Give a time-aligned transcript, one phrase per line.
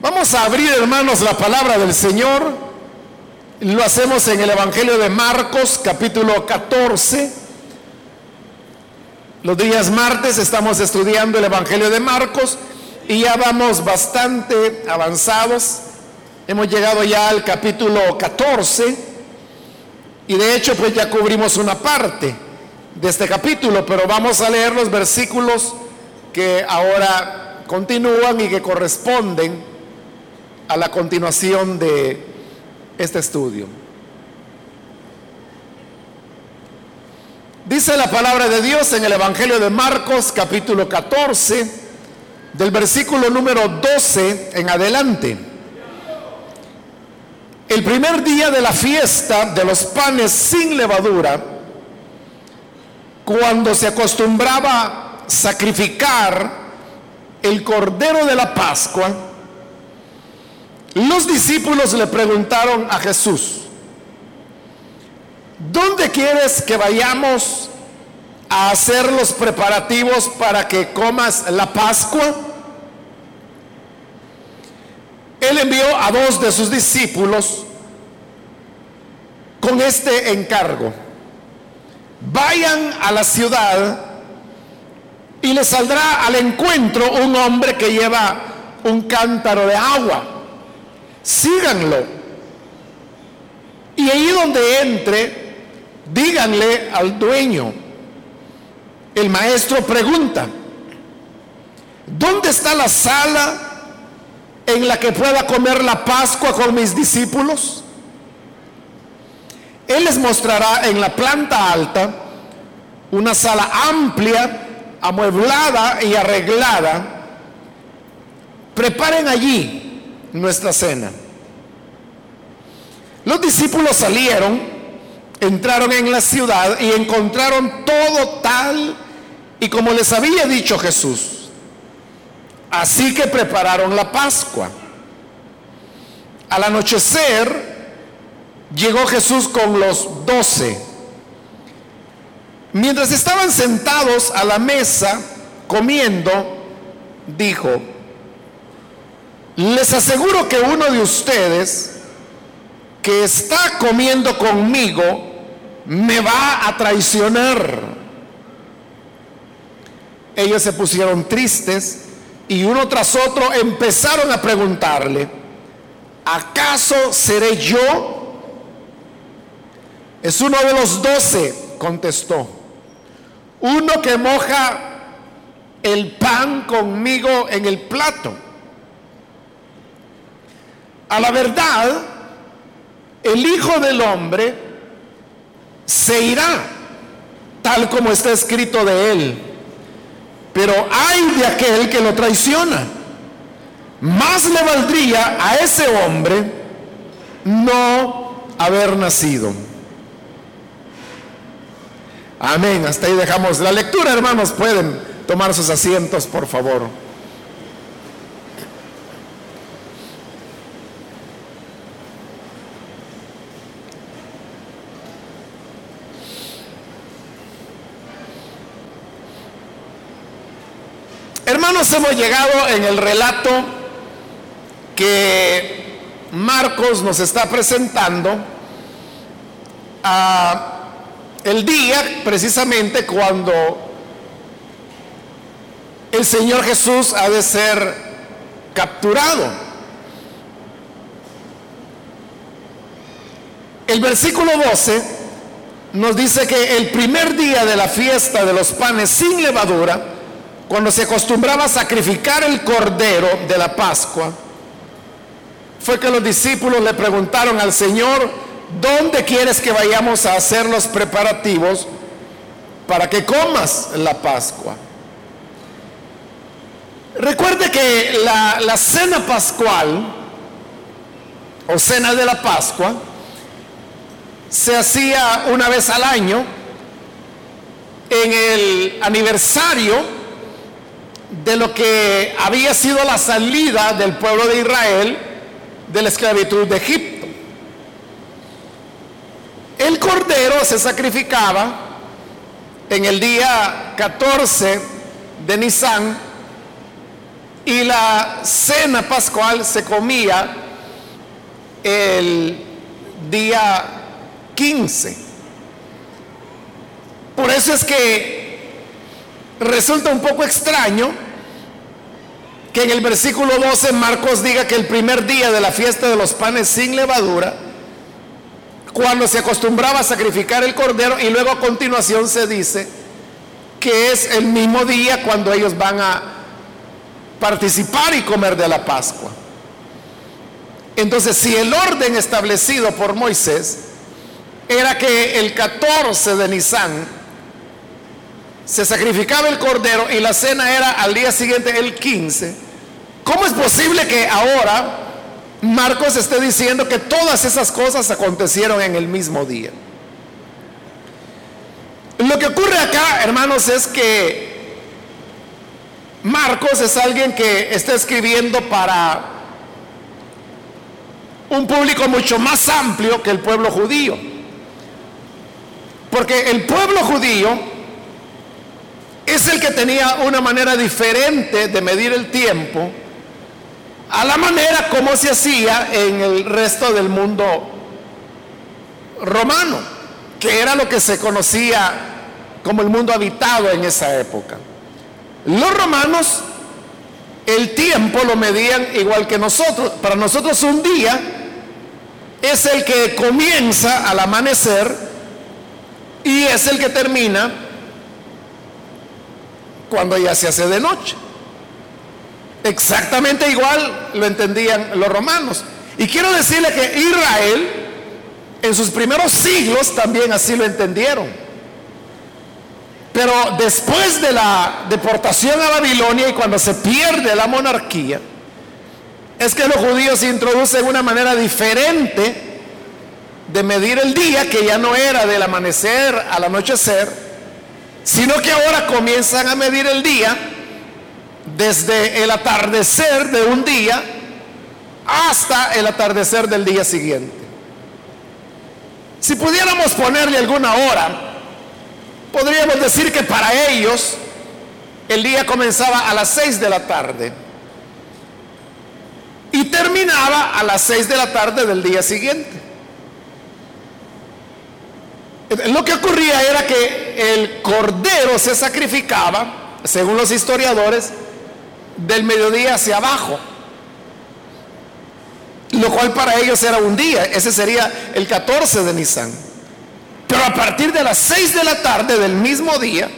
[0.00, 2.52] Vamos a abrir, hermanos, la palabra del Señor.
[3.58, 7.32] Lo hacemos en el Evangelio de Marcos, capítulo 14.
[9.42, 12.58] Los días martes estamos estudiando el Evangelio de Marcos
[13.08, 15.80] y ya vamos bastante avanzados.
[16.46, 18.96] Hemos llegado ya al capítulo 14
[20.28, 22.36] y de hecho pues ya cubrimos una parte
[22.94, 25.74] de este capítulo, pero vamos a leer los versículos
[26.32, 29.67] que ahora continúan y que corresponden
[30.68, 32.22] a la continuación de
[32.98, 33.66] este estudio.
[37.64, 41.88] Dice la palabra de Dios en el Evangelio de Marcos capítulo 14,
[42.52, 45.38] del versículo número 12 en adelante.
[47.68, 51.42] El primer día de la fiesta de los panes sin levadura,
[53.24, 56.50] cuando se acostumbraba sacrificar
[57.42, 59.27] el cordero de la Pascua,
[60.94, 63.60] los discípulos le preguntaron a Jesús,
[65.58, 67.68] ¿dónde quieres que vayamos
[68.48, 72.34] a hacer los preparativos para que comas la Pascua?
[75.40, 77.64] Él envió a dos de sus discípulos
[79.60, 80.92] con este encargo.
[82.20, 84.06] Vayan a la ciudad
[85.40, 88.40] y le saldrá al encuentro un hombre que lleva
[88.82, 90.37] un cántaro de agua
[91.22, 92.04] síganlo.
[93.96, 95.56] Y ahí donde entre,
[96.12, 97.72] díganle al dueño.
[99.14, 100.46] El maestro pregunta,
[102.06, 103.60] ¿dónde está la sala
[104.66, 107.82] en la que pueda comer la Pascua con mis discípulos?
[109.88, 112.10] Él les mostrará en la planta alta
[113.10, 114.68] una sala amplia,
[115.00, 117.24] amueblada y arreglada.
[118.74, 119.87] Preparen allí
[120.32, 121.10] nuestra cena.
[123.24, 124.60] Los discípulos salieron,
[125.40, 128.96] entraron en la ciudad y encontraron todo tal
[129.60, 131.48] y como les había dicho Jesús.
[132.70, 134.70] Así que prepararon la Pascua.
[136.48, 137.78] Al anochecer
[138.74, 140.78] llegó Jesús con los doce.
[142.72, 145.20] Mientras estaban sentados a la mesa
[145.66, 146.30] comiendo,
[147.26, 147.80] dijo,
[149.64, 151.96] les aseguro que uno de ustedes
[153.02, 155.02] que está comiendo conmigo
[155.84, 157.80] me va a traicionar.
[160.36, 162.04] Ellos se pusieron tristes
[162.46, 165.28] y uno tras otro empezaron a preguntarle,
[166.24, 168.40] ¿acaso seré yo?
[170.22, 172.48] Es uno de los doce, contestó.
[173.60, 175.00] Uno que moja
[175.82, 178.46] el pan conmigo en el plato.
[181.08, 182.02] A la verdad,
[183.22, 184.54] el Hijo del Hombre
[185.86, 186.64] se irá,
[187.62, 189.42] tal como está escrito de él.
[190.52, 192.86] Pero hay de aquel que lo traiciona.
[194.00, 196.52] Más le valdría a ese hombre
[197.44, 199.52] no haber nacido.
[202.40, 202.84] Amén.
[202.86, 204.52] Hasta ahí dejamos la lectura, hermanos.
[204.52, 206.88] Pueden tomar sus asientos, por favor.
[221.92, 223.50] Hemos llegado en el relato
[224.94, 225.98] que
[226.32, 228.36] Marcos nos está presentando
[230.04, 230.74] a
[231.44, 233.54] el día precisamente cuando
[236.12, 237.94] el Señor Jesús ha de ser
[238.74, 239.48] capturado.
[243.86, 245.02] El versículo 12
[245.94, 250.17] nos dice que el primer día de la fiesta de los panes sin levadura,
[250.68, 254.30] cuando se acostumbraba a sacrificar el cordero de la Pascua,
[255.80, 258.30] fue que los discípulos le preguntaron al Señor,
[258.80, 261.88] ¿dónde quieres que vayamos a hacer los preparativos
[262.86, 264.76] para que comas la Pascua?
[267.18, 270.14] Recuerde que la, la cena pascual
[271.66, 272.92] o cena de la Pascua
[274.50, 276.44] se hacía una vez al año
[278.10, 280.17] en el aniversario
[281.30, 285.18] de lo que había sido la salida del pueblo de Israel
[285.88, 287.26] de la esclavitud de Egipto.
[289.78, 291.88] El cordero se sacrificaba
[292.90, 294.80] en el día 14
[295.46, 296.18] de Nisan
[297.64, 300.56] y la cena pascual se comía
[301.84, 302.64] el
[303.30, 303.84] día
[304.54, 305.16] 15.
[307.36, 308.37] Por eso es que
[309.60, 311.10] resulta un poco extraño
[312.72, 316.16] que en el versículo 12 Marcos diga que el primer día de la fiesta de
[316.16, 317.54] los panes sin levadura,
[318.92, 322.88] cuando se acostumbraba a sacrificar el cordero y luego a continuación se dice
[323.80, 326.22] que es el mismo día cuando ellos van a
[327.40, 329.30] participar y comer de la Pascua.
[330.96, 333.78] Entonces, si el orden establecido por Moisés
[334.68, 337.17] era que el 14 de Nisan
[338.68, 342.54] se sacrificaba el cordero y la cena era al día siguiente el 15,
[343.24, 345.06] ¿cómo es posible que ahora
[345.62, 349.70] Marcos esté diciendo que todas esas cosas acontecieron en el mismo día?
[352.18, 354.76] Lo que ocurre acá, hermanos, es que
[356.22, 359.30] Marcos es alguien que está escribiendo para
[361.48, 364.18] un público mucho más amplio que el pueblo judío.
[366.10, 367.77] Porque el pueblo judío
[369.30, 372.90] es el que tenía una manera diferente de medir el tiempo
[374.10, 377.70] a la manera como se hacía en el resto del mundo
[379.20, 379.78] romano,
[380.40, 381.92] que era lo que se conocía
[382.62, 384.56] como el mundo habitado en esa época.
[385.44, 386.40] Los romanos
[387.46, 389.92] el tiempo lo medían igual que nosotros.
[390.02, 391.18] Para nosotros un día
[392.42, 394.94] es el que comienza al amanecer
[396.24, 397.67] y es el que termina
[399.88, 401.16] cuando ya se hace de noche.
[402.64, 405.64] Exactamente igual lo entendían los romanos.
[405.96, 407.88] Y quiero decirle que Israel
[408.62, 411.28] en sus primeros siglos también así lo entendieron.
[413.12, 418.20] Pero después de la deportación a Babilonia y cuando se pierde la monarquía,
[419.38, 422.60] es que los judíos introducen una manera diferente
[423.48, 427.27] de medir el día, que ya no era del amanecer al anochecer,
[428.08, 430.34] sino que ahora comienzan a medir el día
[431.58, 434.02] desde el atardecer de un día
[435.04, 437.36] hasta el atardecer del día siguiente.
[439.20, 441.20] Si pudiéramos ponerle alguna hora,
[442.32, 444.14] podríamos decir que para ellos
[445.06, 447.30] el día comenzaba a las seis de la tarde
[449.52, 452.57] y terminaba a las seis de la tarde del día siguiente.
[455.48, 461.10] Lo que ocurría era que el cordero se sacrificaba, según los historiadores,
[461.96, 463.38] del mediodía hacia abajo.
[465.72, 469.32] Lo cual para ellos era un día, ese sería el 14 de Nisan.
[470.26, 473.08] Pero a partir de las 6 de la tarde del mismo día,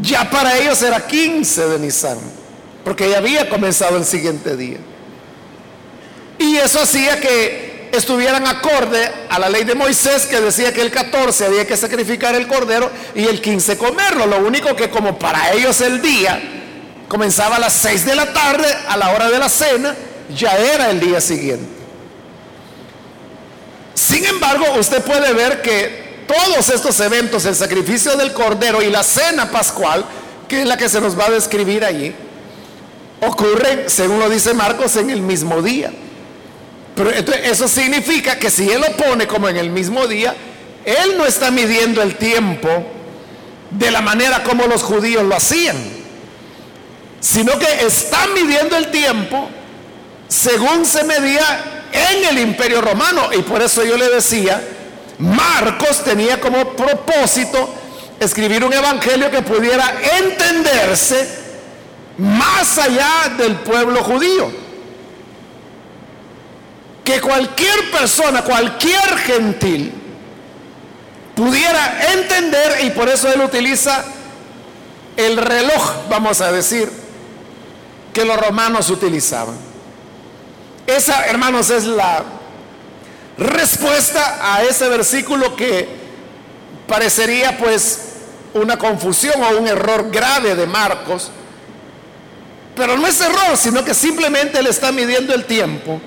[0.00, 2.18] ya para ellos era 15 de Nisan,
[2.84, 4.78] porque ya había comenzado el siguiente día.
[6.38, 7.61] Y eso hacía que
[7.92, 12.34] estuvieran acorde a la ley de Moisés que decía que el 14 había que sacrificar
[12.34, 14.26] el cordero y el 15 comerlo.
[14.26, 16.42] Lo único que como para ellos el día
[17.06, 19.94] comenzaba a las 6 de la tarde, a la hora de la cena,
[20.34, 21.68] ya era el día siguiente.
[23.92, 29.02] Sin embargo, usted puede ver que todos estos eventos, el sacrificio del cordero y la
[29.02, 30.02] cena pascual,
[30.48, 32.14] que es la que se nos va a describir allí,
[33.20, 35.92] ocurren, según lo dice Marcos, en el mismo día.
[36.94, 40.34] Pero eso significa que si Él lo pone como en el mismo día,
[40.84, 42.68] Él no está midiendo el tiempo
[43.70, 45.76] de la manera como los judíos lo hacían,
[47.20, 49.48] sino que está midiendo el tiempo
[50.28, 53.30] según se medía en el imperio romano.
[53.32, 54.62] Y por eso yo le decía,
[55.18, 57.74] Marcos tenía como propósito
[58.20, 61.40] escribir un evangelio que pudiera entenderse
[62.18, 64.61] más allá del pueblo judío
[67.04, 69.92] que cualquier persona, cualquier gentil,
[71.34, 74.04] pudiera entender y por eso él utiliza
[75.16, 76.90] el reloj, vamos a decir,
[78.12, 79.56] que los romanos utilizaban.
[80.86, 82.22] Esa, hermanos, es la
[83.38, 85.88] respuesta a ese versículo que
[86.86, 88.08] parecería pues
[88.54, 91.30] una confusión o un error grave de Marcos,
[92.76, 96.00] pero no es error, sino que simplemente le está midiendo el tiempo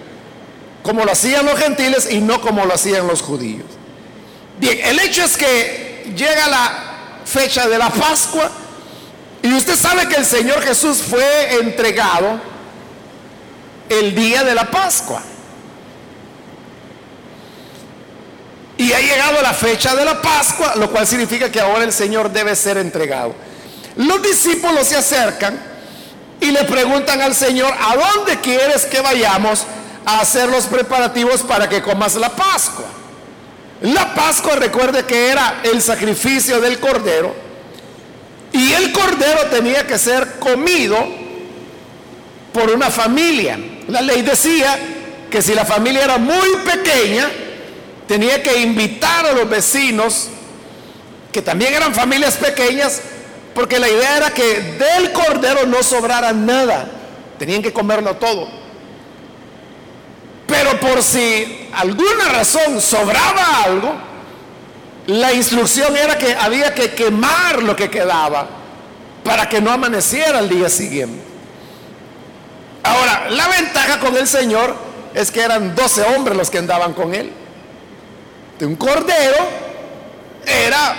[0.85, 3.65] como lo hacían los gentiles y no como lo hacían los judíos.
[4.59, 8.51] Bien, el hecho es que llega la fecha de la Pascua
[9.41, 12.39] y usted sabe que el Señor Jesús fue entregado
[13.89, 15.23] el día de la Pascua.
[18.77, 22.31] Y ha llegado la fecha de la Pascua, lo cual significa que ahora el Señor
[22.31, 23.33] debe ser entregado.
[23.95, 25.59] Los discípulos se acercan
[26.39, 29.65] y le preguntan al Señor, ¿a dónde quieres que vayamos
[30.05, 32.85] a hacer los preparativos para que comas la Pascua?
[33.81, 37.35] La Pascua, recuerde que era el sacrificio del cordero,
[38.51, 40.97] y el cordero tenía que ser comido
[42.53, 43.59] por una familia.
[43.89, 44.79] La ley decía
[45.29, 47.29] que si la familia era muy pequeña,
[48.07, 50.29] tenía que invitar a los vecinos,
[51.33, 53.01] que también eran familias pequeñas,
[53.53, 56.87] porque la idea era que del cordero no sobrara nada,
[57.37, 58.64] tenían que comerlo todo.
[60.47, 63.95] Pero por si alguna razón sobraba algo,
[65.07, 68.47] la instrucción era que había que quemar lo que quedaba
[69.23, 71.23] para que no amaneciera al día siguiente.
[72.83, 74.75] Ahora, la ventaja con el Señor
[75.15, 77.31] es que eran 12 hombres los que andaban con él.
[78.59, 79.37] De un cordero
[80.45, 80.95] era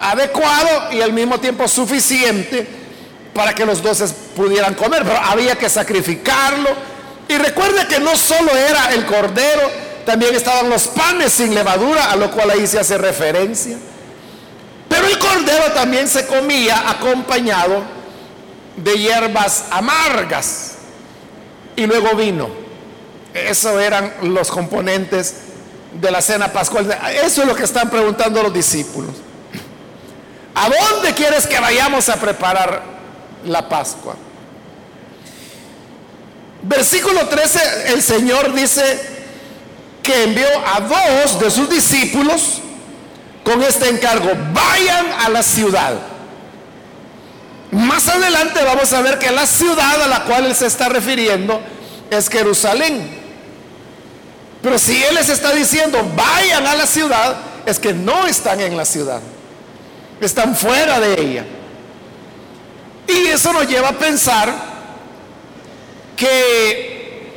[0.00, 2.66] adecuado y al mismo tiempo suficiente
[3.34, 6.70] para que los 12 pudieran comer, pero había que sacrificarlo.
[7.30, 9.70] Y recuerde que no solo era el cordero,
[10.04, 13.78] también estaban los panes sin levadura, a lo cual ahí se hace referencia.
[14.88, 17.84] Pero el cordero también se comía acompañado
[18.76, 20.72] de hierbas amargas
[21.76, 22.48] y luego vino.
[23.32, 25.36] Eso eran los componentes
[25.92, 26.90] de la cena pascual.
[27.22, 29.14] Eso es lo que están preguntando los discípulos.
[30.56, 32.82] ¿A dónde quieres que vayamos a preparar
[33.44, 34.16] la Pascua?
[36.62, 39.00] Versículo 13, el Señor dice
[40.02, 42.60] que envió a dos de sus discípulos
[43.44, 45.94] con este encargo, vayan a la ciudad.
[47.70, 51.60] Más adelante vamos a ver que la ciudad a la cual él se está refiriendo
[52.10, 53.18] es Jerusalén.
[54.62, 58.76] Pero si él les está diciendo, vayan a la ciudad, es que no están en
[58.76, 59.20] la ciudad,
[60.20, 61.44] están fuera de ella.
[63.06, 64.69] Y eso nos lleva a pensar
[66.20, 67.30] que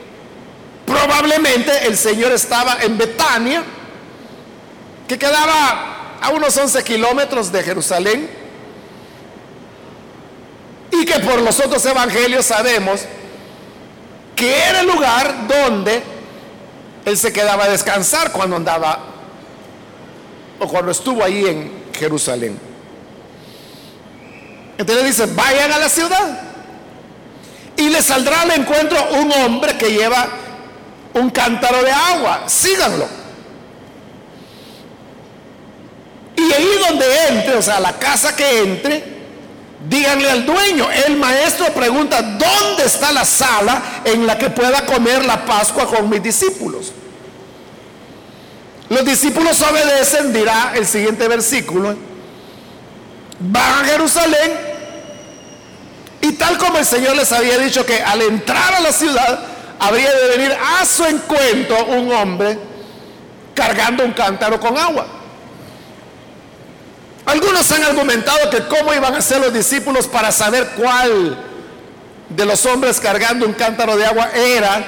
[0.85, 3.63] probablemente el Señor estaba en Betania,
[5.07, 8.29] que quedaba a unos 11 kilómetros de Jerusalén
[10.91, 13.05] y que por los otros evangelios sabemos
[14.35, 16.03] que era el lugar donde
[17.05, 18.99] él se quedaba a descansar cuando andaba
[20.59, 22.59] o cuando estuvo ahí en Jerusalén.
[24.77, 26.52] Entonces dice, vayan a la ciudad
[27.77, 30.27] y le saldrá al encuentro un hombre que lleva
[31.13, 33.07] un cántaro de agua, síganlo.
[36.35, 39.13] Y ahí donde entre, o sea, la casa que entre,
[39.87, 45.25] Díganle al dueño, el maestro pregunta, ¿dónde está la sala en la que pueda comer
[45.25, 46.93] la Pascua con mis discípulos?
[48.87, 51.97] Los discípulos obedecen, dirá el siguiente versículo.
[53.39, 54.72] Van a Jerusalén
[56.57, 59.39] como el Señor les había dicho que al entrar a la ciudad
[59.79, 62.57] habría de venir a su encuentro un hombre
[63.53, 65.05] cargando un cántaro con agua.
[67.25, 71.37] Algunos han argumentado que cómo iban a ser los discípulos para saber cuál
[72.29, 74.83] de los hombres cargando un cántaro de agua era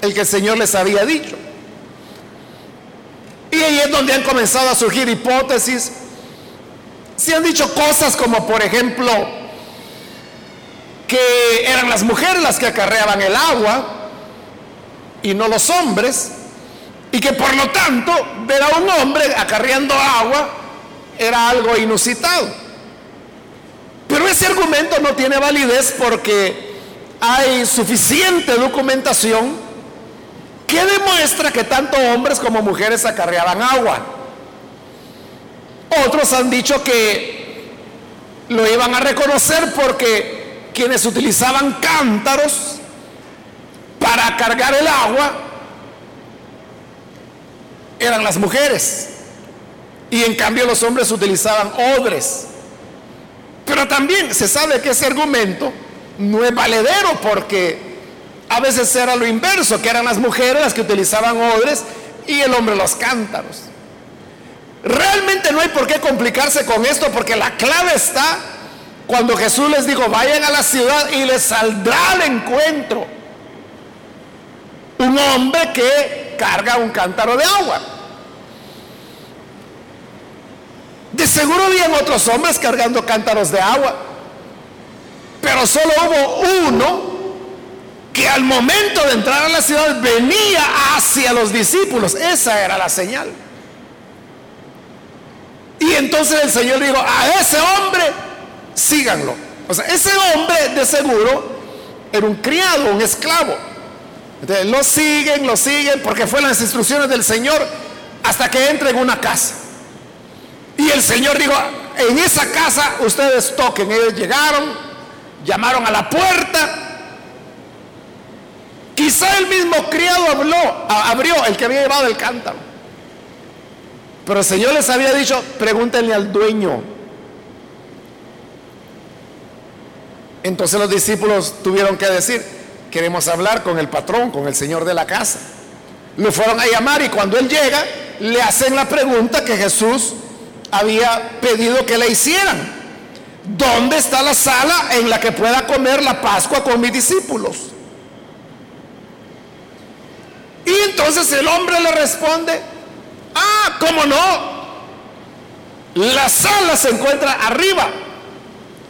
[0.00, 1.36] el que el Señor les había dicho.
[3.50, 5.92] Y ahí es donde han comenzado a surgir hipótesis.
[7.16, 9.43] Se han dicho cosas como, por ejemplo,
[11.06, 14.10] que eran las mujeres las que acarreaban el agua
[15.22, 16.32] y no los hombres,
[17.12, 18.12] y que por lo tanto
[18.46, 20.48] ver a un hombre acarreando agua
[21.18, 22.48] era algo inusitado.
[24.08, 26.74] Pero ese argumento no tiene validez porque
[27.20, 29.56] hay suficiente documentación
[30.66, 33.98] que demuestra que tanto hombres como mujeres acarreaban agua.
[36.06, 37.72] Otros han dicho que
[38.48, 40.43] lo iban a reconocer porque
[40.74, 42.76] quienes utilizaban cántaros
[43.98, 45.32] para cargar el agua
[47.98, 49.10] eran las mujeres.
[50.10, 52.46] Y en cambio los hombres utilizaban odres.
[53.64, 55.72] Pero también se sabe que ese argumento
[56.18, 57.94] no es valedero porque
[58.48, 61.82] a veces era lo inverso, que eran las mujeres las que utilizaban odres
[62.26, 63.62] y el hombre los cántaros.
[64.84, 68.38] Realmente no hay por qué complicarse con esto porque la clave está
[69.06, 73.06] cuando Jesús les dijo, vayan a la ciudad y les saldrá al encuentro
[74.98, 77.80] un hombre que carga un cántaro de agua.
[81.12, 83.94] De seguro habían otros hombres cargando cántaros de agua,
[85.40, 87.14] pero solo hubo uno
[88.12, 90.64] que al momento de entrar a la ciudad venía
[90.96, 92.14] hacia los discípulos.
[92.14, 93.28] Esa era la señal.
[95.78, 98.02] Y entonces el Señor dijo, a ese hombre
[98.74, 99.34] síganlo.
[99.68, 101.54] O sea, ese hombre de seguro
[102.12, 103.56] era un criado, un esclavo.
[104.40, 107.66] Entonces lo siguen, lo siguen, porque fueron las instrucciones del Señor
[108.22, 109.54] hasta que entre en una casa.
[110.76, 111.52] Y el Señor dijo,
[111.96, 113.90] en esa casa ustedes toquen.
[113.90, 114.72] Ellos llegaron,
[115.44, 116.80] llamaron a la puerta.
[118.94, 122.56] Quizá el mismo criado habló, abrió el que había llevado el cántaro.
[124.26, 126.93] Pero el Señor les había dicho, pregúntenle al dueño.
[130.44, 132.44] Entonces los discípulos tuvieron que decir,
[132.90, 135.40] queremos hablar con el patrón, con el señor de la casa.
[136.18, 137.82] Lo fueron a llamar y cuando él llega,
[138.20, 140.12] le hacen la pregunta que Jesús
[140.70, 142.72] había pedido que le hicieran.
[143.44, 147.56] ¿Dónde está la sala en la que pueda comer la Pascua con mis discípulos?
[150.66, 152.60] Y entonces el hombre le responde,
[153.34, 154.64] ah, ¿cómo no?
[155.94, 157.88] La sala se encuentra arriba,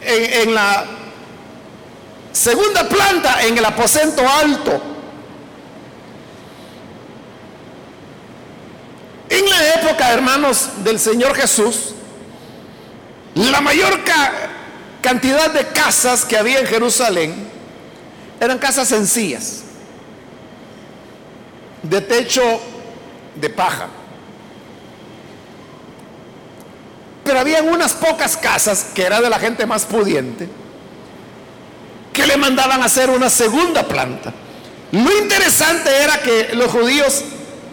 [0.02, 0.84] en, la
[2.34, 4.82] segunda planta, en el aposento alto.
[9.30, 11.94] En la época, hermanos, del Señor Jesús,
[13.34, 14.00] la mayor
[15.00, 17.48] cantidad de casas que había en Jerusalén
[18.40, 19.62] eran casas sencillas,
[21.82, 22.42] de techo
[23.36, 23.88] de paja.
[27.24, 30.48] Pero había unas pocas casas que era de la gente más pudiente
[32.14, 34.32] que le mandaban hacer una segunda planta.
[34.92, 37.24] Lo interesante era que los judíos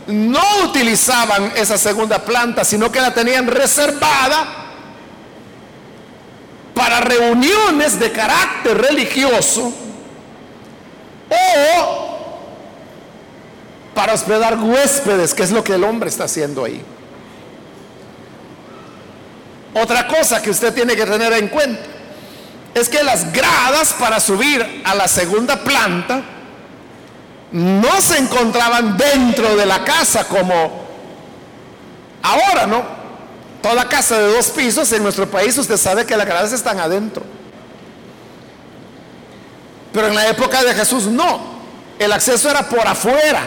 [0.08, 4.48] no utilizaban esa segunda planta, sino que la tenían reservada
[6.74, 9.72] para reuniones de carácter religioso
[11.30, 12.18] o
[13.94, 16.84] para hospedar huéspedes, que es lo que el hombre está haciendo ahí.
[19.76, 22.01] Otra cosa que usted tiene que tener en cuenta
[22.74, 26.22] es que las gradas para subir a la segunda planta
[27.52, 30.86] no se encontraban dentro de la casa como
[32.22, 32.84] ahora, ¿no?
[33.62, 37.24] Toda casa de dos pisos en nuestro país usted sabe que las gradas están adentro.
[39.92, 41.62] Pero en la época de Jesús no,
[42.00, 43.42] el acceso era por afuera.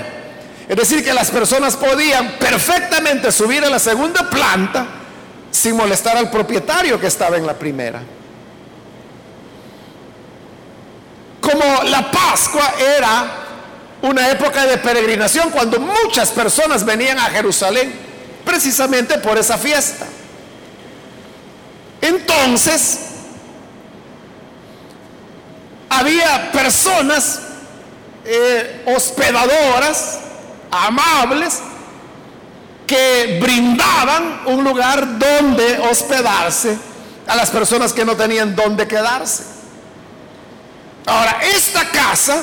[0.69, 4.87] Es decir, que las personas podían perfectamente subir a la segunda planta
[5.51, 8.03] sin molestar al propietario que estaba en la primera.
[11.45, 13.45] Como la Pascua era
[14.01, 17.93] una época de peregrinación cuando muchas personas venían a Jerusalén
[18.47, 20.07] precisamente por esa fiesta.
[22.01, 22.99] Entonces,
[25.91, 27.41] había personas
[28.25, 30.21] eh, hospedadoras,
[30.71, 31.61] amables,
[32.87, 36.79] que brindaban un lugar donde hospedarse
[37.27, 39.54] a las personas que no tenían donde quedarse.
[41.07, 42.43] Ahora, esta casa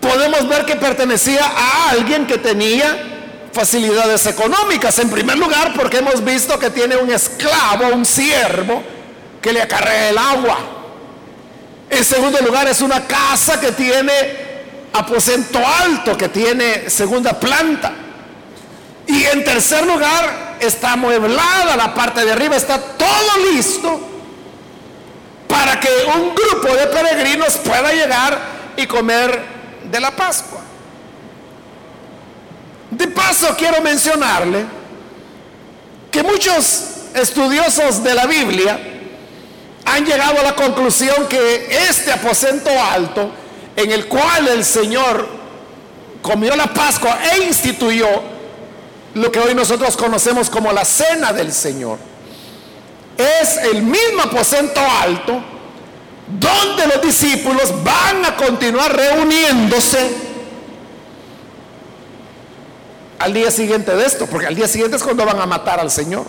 [0.00, 4.98] podemos ver que pertenecía a alguien que tenía facilidades económicas.
[4.98, 8.82] En primer lugar, porque hemos visto que tiene un esclavo, un siervo,
[9.40, 10.58] que le acarrea el agua.
[11.88, 14.12] En segundo lugar, es una casa que tiene
[14.92, 17.92] aposento alto, que tiene segunda planta.
[19.06, 24.15] Y en tercer lugar, está amueblada la parte de arriba, está todo listo
[25.48, 28.38] para que un grupo de peregrinos pueda llegar
[28.76, 29.40] y comer
[29.90, 30.60] de la Pascua.
[32.90, 34.64] De paso quiero mencionarle
[36.10, 38.78] que muchos estudiosos de la Biblia
[39.84, 43.30] han llegado a la conclusión que este aposento alto
[43.76, 45.28] en el cual el Señor
[46.22, 48.06] comió la Pascua e instituyó
[49.14, 51.98] lo que hoy nosotros conocemos como la cena del Señor
[53.16, 55.42] es el mismo aposento alto
[56.26, 60.26] donde los discípulos van a continuar reuniéndose
[63.18, 65.90] al día siguiente de esto, porque al día siguiente es cuando van a matar al
[65.90, 66.24] Señor.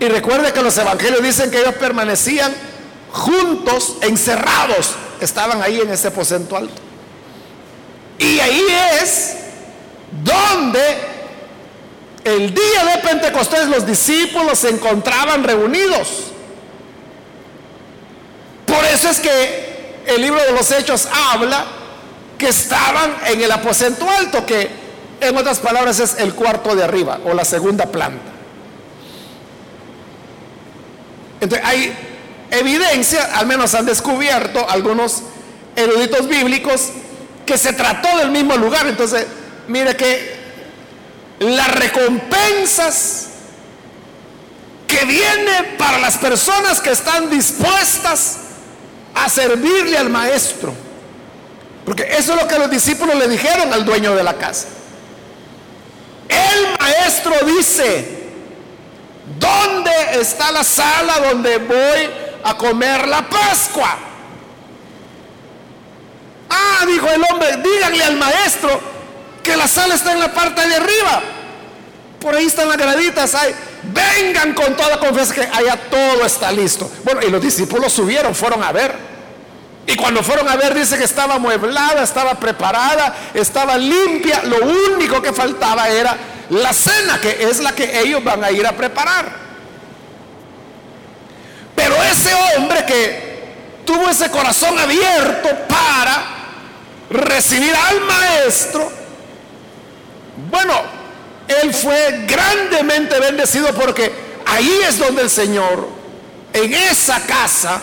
[0.00, 2.54] Y recuerde que los evangelios dicen que ellos permanecían
[3.12, 6.80] juntos, encerrados, estaban ahí en ese aposento alto.
[8.18, 8.64] Y ahí
[9.02, 9.36] es
[10.24, 11.17] donde
[12.24, 16.24] el día de Pentecostés los discípulos se encontraban reunidos.
[18.66, 21.64] Por eso es que el libro de los Hechos habla
[22.36, 24.70] que estaban en el aposento alto, que
[25.20, 28.32] en otras palabras es el cuarto de arriba o la segunda planta.
[31.40, 31.92] Entonces hay
[32.50, 35.22] evidencia, al menos han descubierto algunos
[35.76, 36.90] eruditos bíblicos,
[37.46, 38.86] que se trató del mismo lugar.
[38.86, 39.26] Entonces,
[39.68, 40.37] mire que
[41.40, 43.28] las recompensas
[44.86, 48.38] que viene para las personas que están dispuestas
[49.14, 50.72] a servirle al maestro.
[51.84, 54.68] Porque eso es lo que los discípulos le dijeron al dueño de la casa.
[56.28, 58.30] El maestro dice,
[59.38, 62.10] ¿dónde está la sala donde voy
[62.44, 63.96] a comer la Pascua?
[66.50, 68.97] Ah, dijo el hombre, díganle al maestro
[69.48, 71.22] que la sala está en la parte de arriba.
[72.20, 73.34] Por ahí están las graditas.
[73.82, 76.90] Vengan con toda confianza que allá todo está listo.
[77.04, 78.94] Bueno, y los discípulos subieron, fueron a ver.
[79.86, 84.42] Y cuando fueron a ver, dice que estaba amueblada, estaba preparada, estaba limpia.
[84.42, 86.14] Lo único que faltaba era
[86.50, 89.32] la cena, que es la que ellos van a ir a preparar.
[91.74, 96.38] Pero ese hombre que tuvo ese corazón abierto para
[97.08, 98.97] recibir al maestro,
[100.50, 100.74] bueno,
[101.48, 104.12] él fue grandemente bendecido porque
[104.46, 105.88] ahí es donde el Señor,
[106.52, 107.80] en esa casa,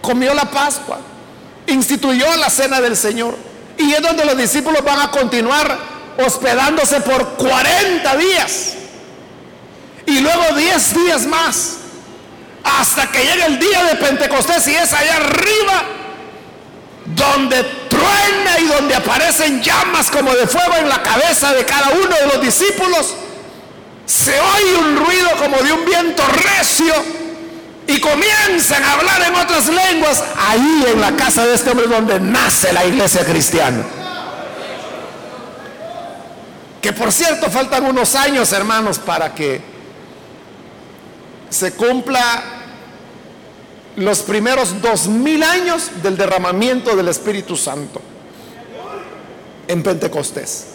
[0.00, 1.00] comió la Pascua,
[1.66, 3.36] instituyó la cena del Señor.
[3.76, 5.76] Y es donde los discípulos van a continuar
[6.24, 8.74] hospedándose por 40 días.
[10.06, 11.78] Y luego 10 días más.
[12.62, 15.84] Hasta que llegue el día de Pentecostés y es allá arriba
[17.04, 17.83] donde
[18.60, 22.40] y donde aparecen llamas como de fuego en la cabeza de cada uno de los
[22.40, 23.14] discípulos.
[24.06, 26.94] Se oye un ruido como de un viento recio
[27.86, 32.20] y comienzan a hablar en otras lenguas, ahí en la casa de este hombre donde
[32.20, 33.84] nace la iglesia cristiana.
[36.80, 39.60] Que por cierto faltan unos años, hermanos, para que
[41.48, 42.53] se cumpla
[43.96, 48.00] los primeros dos mil años del derramamiento del Espíritu Santo
[49.68, 50.66] en Pentecostés.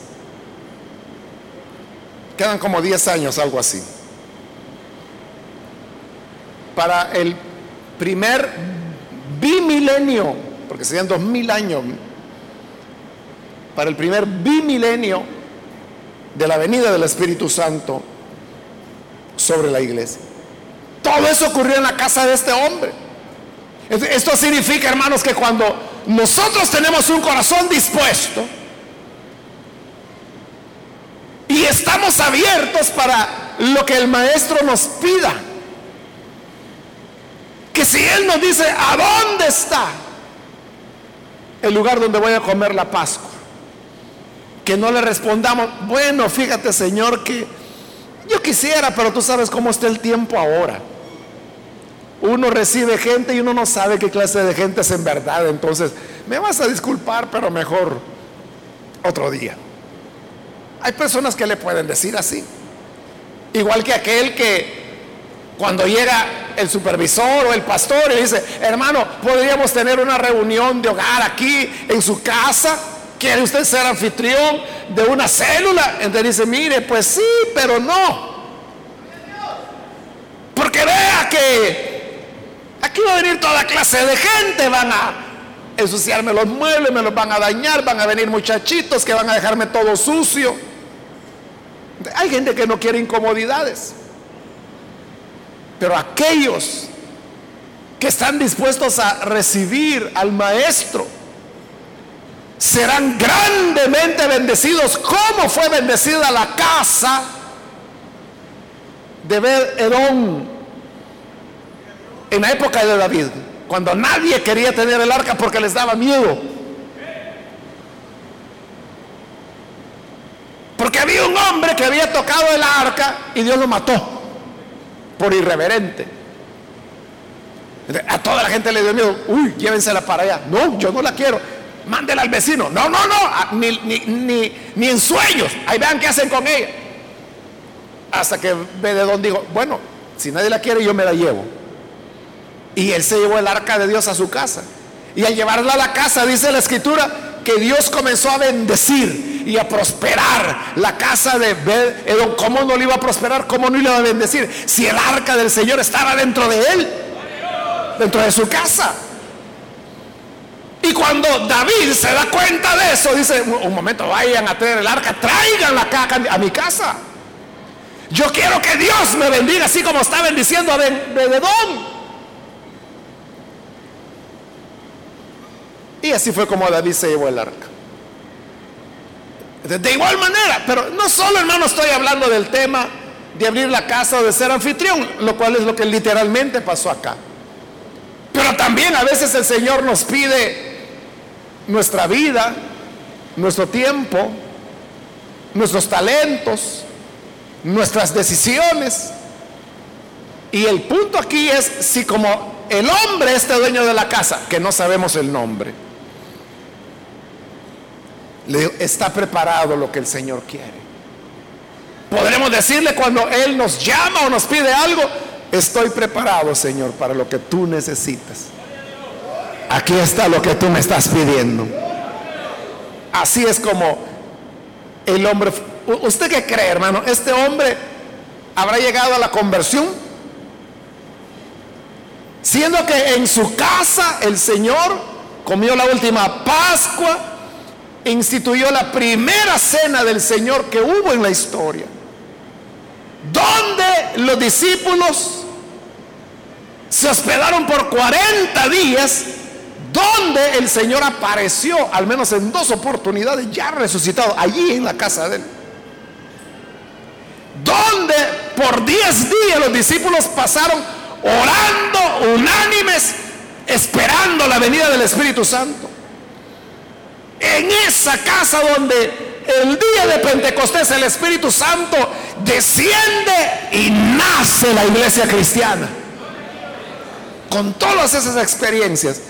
[2.38, 3.82] Quedan como diez años, algo así
[6.80, 7.36] para el
[7.98, 8.50] primer
[9.42, 10.34] bimilenio,
[10.70, 11.84] porque serían dos mil años,
[13.76, 15.24] para el primer bimilenio
[16.36, 18.02] de la venida del Espíritu Santo
[19.36, 20.22] sobre la iglesia.
[21.04, 22.94] Todo eso ocurrió en la casa de este hombre.
[23.90, 25.66] Esto significa, hermanos, que cuando
[26.06, 28.46] nosotros tenemos un corazón dispuesto
[31.48, 35.34] y estamos abiertos para lo que el maestro nos pida,
[37.74, 39.88] que si Él nos dice, ¿a dónde está
[41.64, 43.30] el lugar donde voy a comer la Pascua?
[44.64, 47.48] Que no le respondamos, bueno, fíjate Señor que
[48.30, 50.80] yo quisiera, pero tú sabes cómo está el tiempo ahora.
[52.22, 55.48] Uno recibe gente y uno no sabe qué clase de gente es en verdad.
[55.48, 55.92] Entonces,
[56.28, 58.00] me vas a disculpar, pero mejor
[59.04, 59.56] otro día.
[60.82, 62.44] Hay personas que le pueden decir así.
[63.54, 64.80] Igual que aquel que
[65.58, 70.90] cuando llega el supervisor o el pastor y dice, hermano, podríamos tener una reunión de
[70.90, 72.78] hogar aquí en su casa.
[73.18, 75.98] ¿Quiere usted ser anfitrión de una célula?
[76.00, 77.22] Entonces dice, mire, pues sí,
[77.54, 78.30] pero no.
[80.54, 81.99] Porque vea que
[82.82, 85.14] aquí va a venir toda clase de gente, van a
[85.78, 89.36] ensuciarme los muebles, me los van a dañar, van a venir muchachitos que van a
[89.36, 90.56] dejarme todo sucio.
[92.16, 93.94] Hay gente que no quiere incomodidades.
[95.80, 96.88] Pero aquellos
[98.00, 101.08] que están dispuestos a recibir al maestro
[102.58, 107.24] serán grandemente bendecidos como fue bendecida la casa
[109.24, 109.38] de
[109.78, 110.59] Edom
[112.32, 113.28] en la época de David,
[113.68, 116.40] cuando nadie quería tener el arca porque les daba miedo.
[120.78, 124.22] Porque había un hombre que había tocado el arca y Dios lo mató
[125.18, 126.08] por irreverente.
[128.08, 130.42] A toda la gente le dio miedo, uy, llévensela para allá.
[130.50, 131.40] No, yo no la quiero.
[131.88, 132.70] Mándela al vecino.
[132.70, 135.52] No, no, no, ah, ni, ni, ni, en sueños.
[135.66, 136.70] Ahí vean qué hacen con ella.
[138.12, 139.80] Hasta que Bededón dijo, bueno,
[140.18, 141.59] si nadie la quiere, yo me la llevo.
[142.80, 144.62] Y él se llevó el arca de Dios a su casa.
[145.14, 147.12] Y al llevarla a la casa, dice la escritura,
[147.44, 151.58] que Dios comenzó a bendecir y a prosperar la casa de
[152.06, 152.38] Edom.
[152.38, 153.48] ¿Cómo no le iba a prosperar?
[153.48, 154.50] ¿Cómo no le iba a bendecir?
[154.66, 156.90] Si el arca del Señor estaba dentro de él,
[158.00, 158.94] dentro de su casa.
[160.82, 164.88] Y cuando David se da cuenta de eso, dice, un momento, vayan a tener el
[164.88, 166.96] arca, traiganla acá a mi casa.
[168.10, 171.89] Yo quiero que Dios me bendiga así como está bendiciendo a Edom.
[176.02, 177.68] Y así fue como David se llevó el arca.
[179.64, 182.88] De igual manera, pero no solo hermano estoy hablando del tema
[183.38, 186.90] de abrir la casa o de ser anfitrión, lo cual es lo que literalmente pasó
[186.90, 187.16] acá.
[188.32, 190.78] Pero también a veces el Señor nos pide
[191.68, 192.56] nuestra vida,
[193.36, 194.30] nuestro tiempo,
[195.54, 196.84] nuestros talentos,
[197.64, 199.12] nuestras decisiones.
[200.52, 204.60] Y el punto aquí es si como el hombre este dueño de la casa, que
[204.60, 205.74] no sabemos el nombre,
[208.80, 210.80] está preparado lo que el Señor quiere.
[212.10, 215.04] Podremos decirle cuando Él nos llama o nos pide algo,
[215.52, 218.46] estoy preparado, Señor, para lo que tú necesitas.
[219.70, 221.68] Aquí está lo que tú me estás pidiendo.
[223.14, 224.00] Así es como
[225.06, 225.52] el hombre...
[226.02, 227.04] ¿Usted qué cree, hermano?
[227.06, 227.78] ¿Este hombre
[228.56, 229.88] habrá llegado a la conversión?
[232.42, 235.00] Siendo que en su casa el Señor
[235.44, 237.29] comió la última Pascua,
[238.10, 241.86] instituyó la primera cena del Señor que hubo en la historia,
[243.32, 245.44] donde los discípulos
[246.90, 249.26] se hospedaron por 40 días,
[249.92, 255.30] donde el Señor apareció al menos en dos oportunidades ya resucitado, allí en la casa
[255.30, 255.44] de él.
[257.64, 258.16] Donde
[258.56, 260.82] por 10 días los discípulos pasaron
[261.22, 263.16] orando unánimes,
[263.68, 265.99] esperando la venida del Espíritu Santo.
[267.40, 269.12] En esa casa donde
[269.62, 271.98] el día de Pentecostés el Espíritu Santo
[272.44, 275.88] desciende y nace la iglesia cristiana.
[277.50, 279.22] Con todas esas experiencias,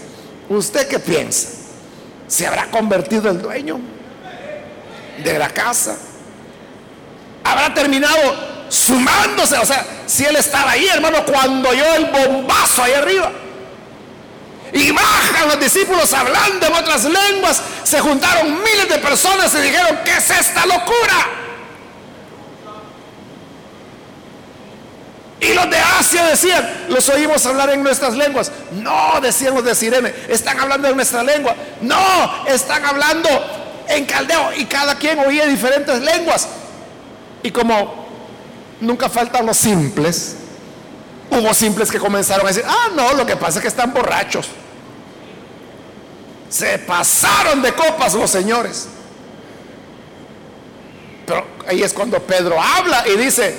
[0.50, 1.48] ¿usted qué piensa?
[2.28, 3.80] ¿Se habrá convertido el dueño
[5.24, 5.96] de la casa?
[7.44, 9.58] ¿Habrá terminado sumándose.
[9.58, 13.32] O sea, si él estaba ahí, hermano, cuando oyó el bombazo ahí arriba.
[14.74, 17.62] Y bajan los discípulos hablando en otras lenguas.
[17.84, 21.40] Se juntaron miles de personas y dijeron, ¿qué es esta locura?
[25.42, 28.52] Y los de Asia decían, los oímos hablar en nuestras lenguas.
[28.72, 31.56] No, decían los de Sirene, están hablando en nuestra lengua.
[31.82, 33.30] No, están hablando
[33.88, 34.52] en caldeo.
[34.58, 36.48] Y cada quien oía diferentes lenguas.
[37.42, 38.06] Y como
[38.82, 40.36] nunca faltan los simples.
[41.32, 44.48] Hubo simples que comenzaron a decir, ah, no, lo que pasa es que están borrachos.
[46.50, 48.88] Se pasaron de copas los señores.
[51.26, 53.56] Pero ahí es cuando Pedro habla y dice,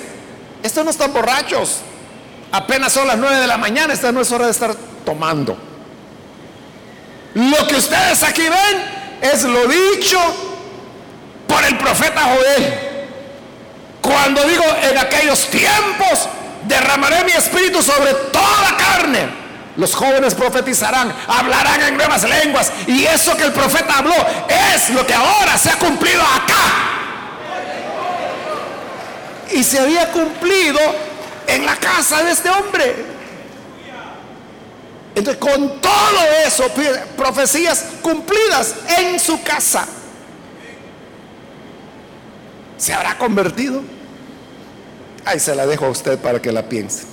[0.61, 1.77] estos no están borrachos.
[2.51, 5.57] Apenas son las nueve de la mañana, esta no es hora de estar tomando.
[7.33, 10.19] Lo que ustedes aquí ven es lo dicho
[11.47, 12.73] por el profeta Joel.
[14.01, 16.27] Cuando digo en aquellos tiempos,
[16.67, 19.41] derramaré mi espíritu sobre toda carne.
[19.77, 22.71] Los jóvenes profetizarán, hablarán en nuevas lenguas.
[22.87, 24.15] Y eso que el profeta habló
[24.73, 26.63] es lo que ahora se ha cumplido acá.
[29.53, 30.79] Y se había cumplido
[31.47, 33.05] en la casa de este hombre.
[35.13, 36.63] Entonces, con todo eso,
[37.17, 39.85] profecías cumplidas en su casa.
[42.77, 43.83] ¿Se habrá convertido?
[45.25, 47.03] Ahí se la dejo a usted para que la piense.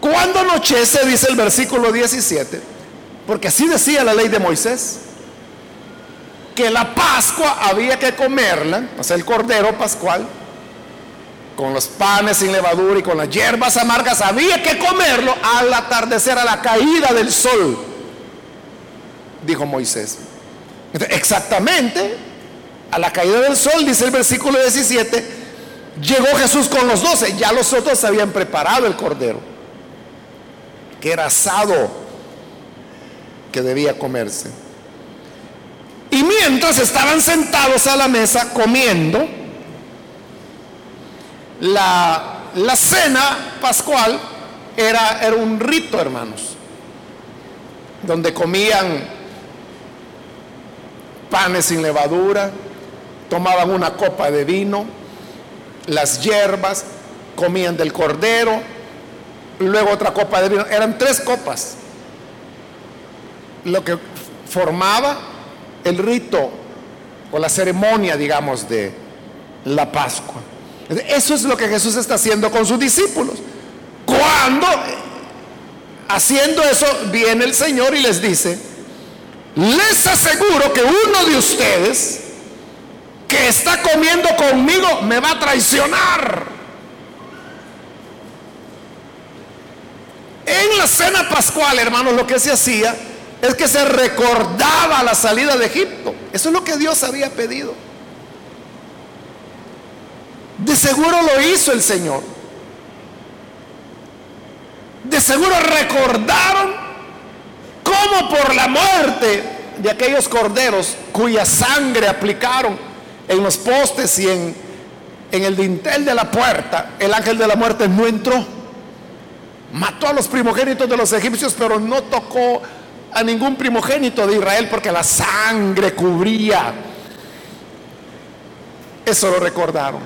[0.00, 2.60] Cuando anochece, dice el versículo 17,
[3.26, 5.00] porque así decía la ley de Moisés,
[6.54, 10.26] que la Pascua había que comerla, o sea, el cordero pascual,
[11.54, 16.38] con los panes sin levadura y con las hierbas amargas, había que comerlo al atardecer,
[16.38, 17.78] a la caída del sol,
[19.46, 20.18] dijo Moisés
[20.92, 22.16] exactamente,
[22.90, 25.24] a la caída del sol, dice el versículo 17,
[26.00, 27.36] llegó Jesús con los doce.
[27.36, 29.40] Ya los otros habían preparado el cordero,
[31.00, 31.90] que era asado,
[33.52, 34.50] que debía comerse.
[36.10, 39.28] Y mientras estaban sentados a la mesa comiendo,
[41.60, 44.18] la, la cena pascual
[44.76, 46.56] era, era un rito, hermanos,
[48.02, 49.04] donde comían
[51.30, 52.50] panes sin levadura,
[53.30, 54.84] tomaban una copa de vino,
[55.86, 56.84] las hierbas,
[57.36, 58.60] comían del cordero,
[59.60, 61.76] luego otra copa de vino, eran tres copas,
[63.64, 63.96] lo que
[64.46, 65.18] formaba
[65.84, 66.50] el rito
[67.32, 68.92] o la ceremonia, digamos, de
[69.64, 70.42] la Pascua.
[71.08, 73.36] Eso es lo que Jesús está haciendo con sus discípulos.
[74.04, 74.66] Cuando,
[76.08, 78.58] haciendo eso, viene el Señor y les dice,
[79.54, 82.29] les aseguro que uno de ustedes
[83.30, 86.46] que está comiendo conmigo me va a traicionar.
[90.44, 92.94] En la cena pascual, hermanos, lo que se hacía
[93.40, 96.12] es que se recordaba la salida de Egipto.
[96.32, 97.72] Eso es lo que Dios había pedido.
[100.58, 102.22] De seguro lo hizo el Señor.
[105.04, 106.74] De seguro recordaron
[107.84, 109.44] cómo por la muerte
[109.78, 112.89] de aquellos corderos cuya sangre aplicaron
[113.30, 114.54] en los postes y en,
[115.30, 118.44] el dintel de la puerta, el ángel de la muerte no entró.
[119.72, 122.60] Mató a los primogénitos de los egipcios, pero no tocó
[123.12, 126.74] a ningún primogénito de Israel porque la sangre cubría.
[129.06, 130.00] Eso lo recordaron.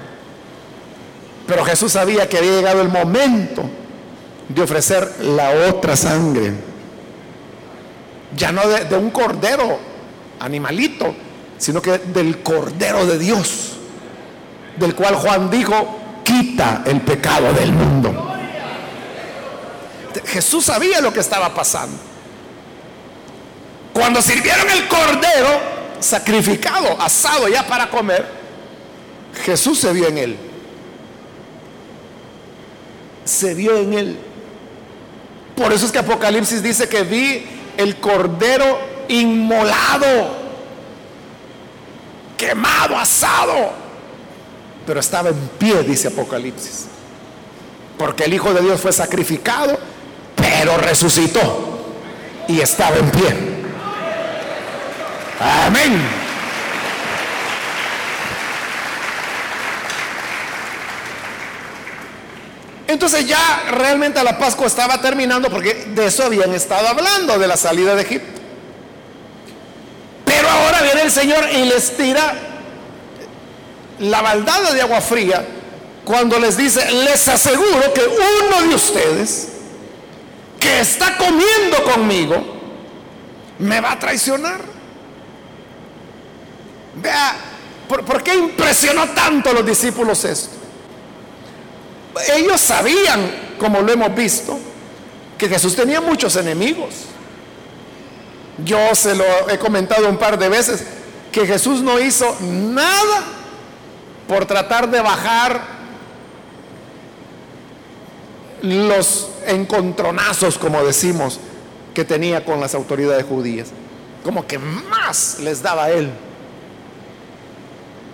[1.46, 3.62] Pero Jesús sabía que había llegado el momento
[4.50, 6.52] de ofrecer la otra sangre.
[8.36, 9.78] Ya no de un cordero,
[10.40, 11.14] animalito,
[11.58, 13.72] sino que del cordero de Dios,
[14.76, 18.32] del cual Juan dijo, quita el pecado del mundo.
[20.26, 21.96] Jesús sabía lo que estaba pasando.
[23.92, 25.60] Cuando sirvieron el cordero
[26.00, 28.26] sacrificado, asado ya para comer,
[29.44, 30.36] Jesús se vio en él.
[33.24, 34.18] Se vio en él.
[35.56, 40.43] Por eso es que Apocalipsis dice que vi el cordero inmolado,
[42.46, 43.72] quemado, asado.
[44.86, 46.86] Pero estaba en pie, dice Apocalipsis.
[47.98, 49.78] Porque el Hijo de Dios fue sacrificado
[50.36, 51.94] pero resucitó
[52.48, 53.34] y estaba en pie.
[55.40, 56.00] Amén.
[62.86, 67.56] Entonces ya realmente la Pascua estaba terminando porque de eso habían estado hablando, de la
[67.56, 68.40] salida de Egipto.
[70.36, 72.34] Pero ahora viene el Señor y les tira
[74.00, 75.46] la baldada de agua fría
[76.04, 79.48] cuando les dice, les aseguro que uno de ustedes
[80.58, 82.44] que está comiendo conmigo
[83.60, 84.60] me va a traicionar.
[86.96, 87.36] Vea,
[87.88, 90.56] ¿por, qué impresionó tanto a los discípulos esto?
[92.34, 94.58] Ellos sabían, como lo hemos visto,
[95.38, 97.13] que Jesús tenía muchos enemigos.
[98.58, 100.84] Yo se lo he comentado un par de veces,
[101.32, 103.24] que Jesús no hizo nada
[104.28, 105.60] por tratar de bajar
[108.62, 111.40] los encontronazos, como decimos,
[111.92, 113.68] que tenía con las autoridades judías.
[114.22, 116.10] Como que más les daba a él.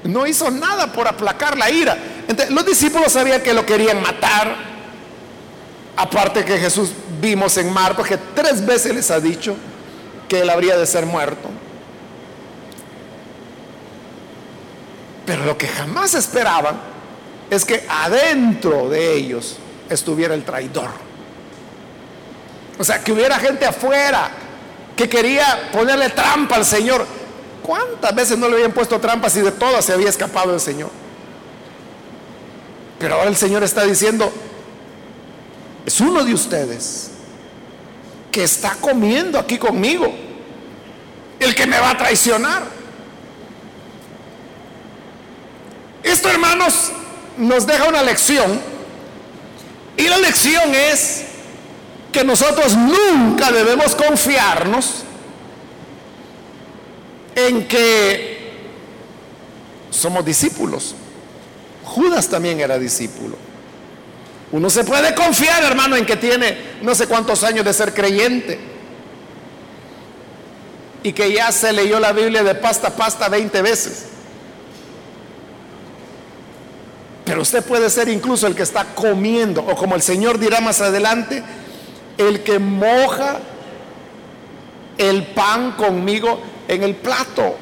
[0.04, 1.96] No hizo nada por aplacar la ira.
[2.48, 4.56] Los discípulos sabían que lo querían matar.
[5.96, 9.54] Aparte que Jesús vimos en Marcos que tres veces les ha dicho
[10.30, 11.48] que él habría de ser muerto.
[15.26, 16.80] Pero lo que jamás esperaban
[17.50, 19.56] es que adentro de ellos
[19.88, 20.90] estuviera el traidor.
[22.78, 24.30] O sea, que hubiera gente afuera
[24.96, 27.04] que quería ponerle trampa al Señor.
[27.60, 30.90] ¿Cuántas veces no le habían puesto trampas y de todas se había escapado el Señor?
[33.00, 34.32] Pero ahora el Señor está diciendo,
[35.84, 37.09] es uno de ustedes
[38.30, 40.12] que está comiendo aquí conmigo,
[41.38, 42.62] el que me va a traicionar.
[46.02, 46.92] Esto, hermanos,
[47.36, 48.60] nos deja una lección
[49.96, 51.24] y la lección es
[52.12, 55.04] que nosotros nunca debemos confiarnos
[57.34, 58.50] en que
[59.90, 60.94] somos discípulos.
[61.84, 63.36] Judas también era discípulo.
[64.52, 68.58] Uno se puede confiar, hermano, en que tiene no sé cuántos años de ser creyente
[71.02, 74.06] y que ya se leyó la Biblia de pasta a pasta 20 veces.
[77.24, 80.80] Pero usted puede ser incluso el que está comiendo, o como el Señor dirá más
[80.80, 81.42] adelante,
[82.18, 83.38] el que moja
[84.98, 87.56] el pan conmigo en el plato.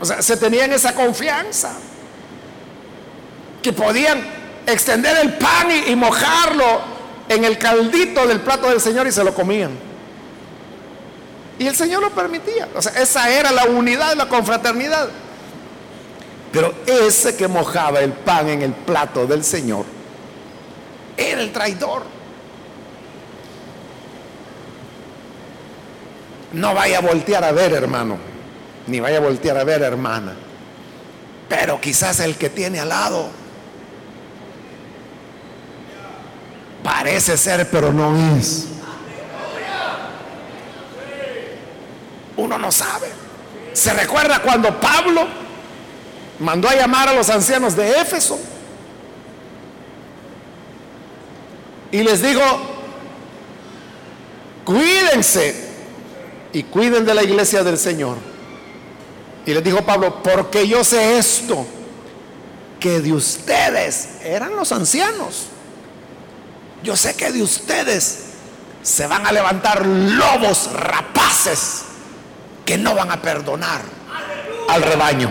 [0.00, 1.74] O sea, se tenían esa confianza,
[3.62, 6.80] que podían extender el pan y, mojarlo
[7.28, 9.70] en el caldito del plato del Señor y se lo comían.
[11.58, 12.68] Y el Señor lo permitía.
[12.74, 15.08] O sea, esa era la unidad, la confraternidad.
[16.52, 19.84] Pero ese que mojaba el pan en el plato del Señor
[21.16, 22.02] era el traidor.
[26.52, 28.18] No vaya a voltear a ver, hermano,
[28.86, 30.34] ni vaya a voltear a ver, hermana.
[31.48, 33.41] Pero quizás el que tiene al lado
[36.82, 38.66] parece ser, pero no es.
[42.36, 43.08] Uno no sabe.
[43.72, 45.26] Se recuerda cuando Pablo
[46.38, 48.38] mandó a llamar a los ancianos de Éfeso
[51.90, 52.40] y les dijo,
[54.64, 55.68] cuídense
[56.52, 58.16] y cuiden de la iglesia del Señor.
[59.44, 61.66] Y les dijo Pablo, porque yo sé esto,
[62.78, 65.48] que de ustedes eran los ancianos.
[66.82, 68.24] Yo sé que de ustedes
[68.82, 71.84] se van a levantar lobos rapaces
[72.64, 73.80] que no van a perdonar
[74.68, 75.30] al rebaño.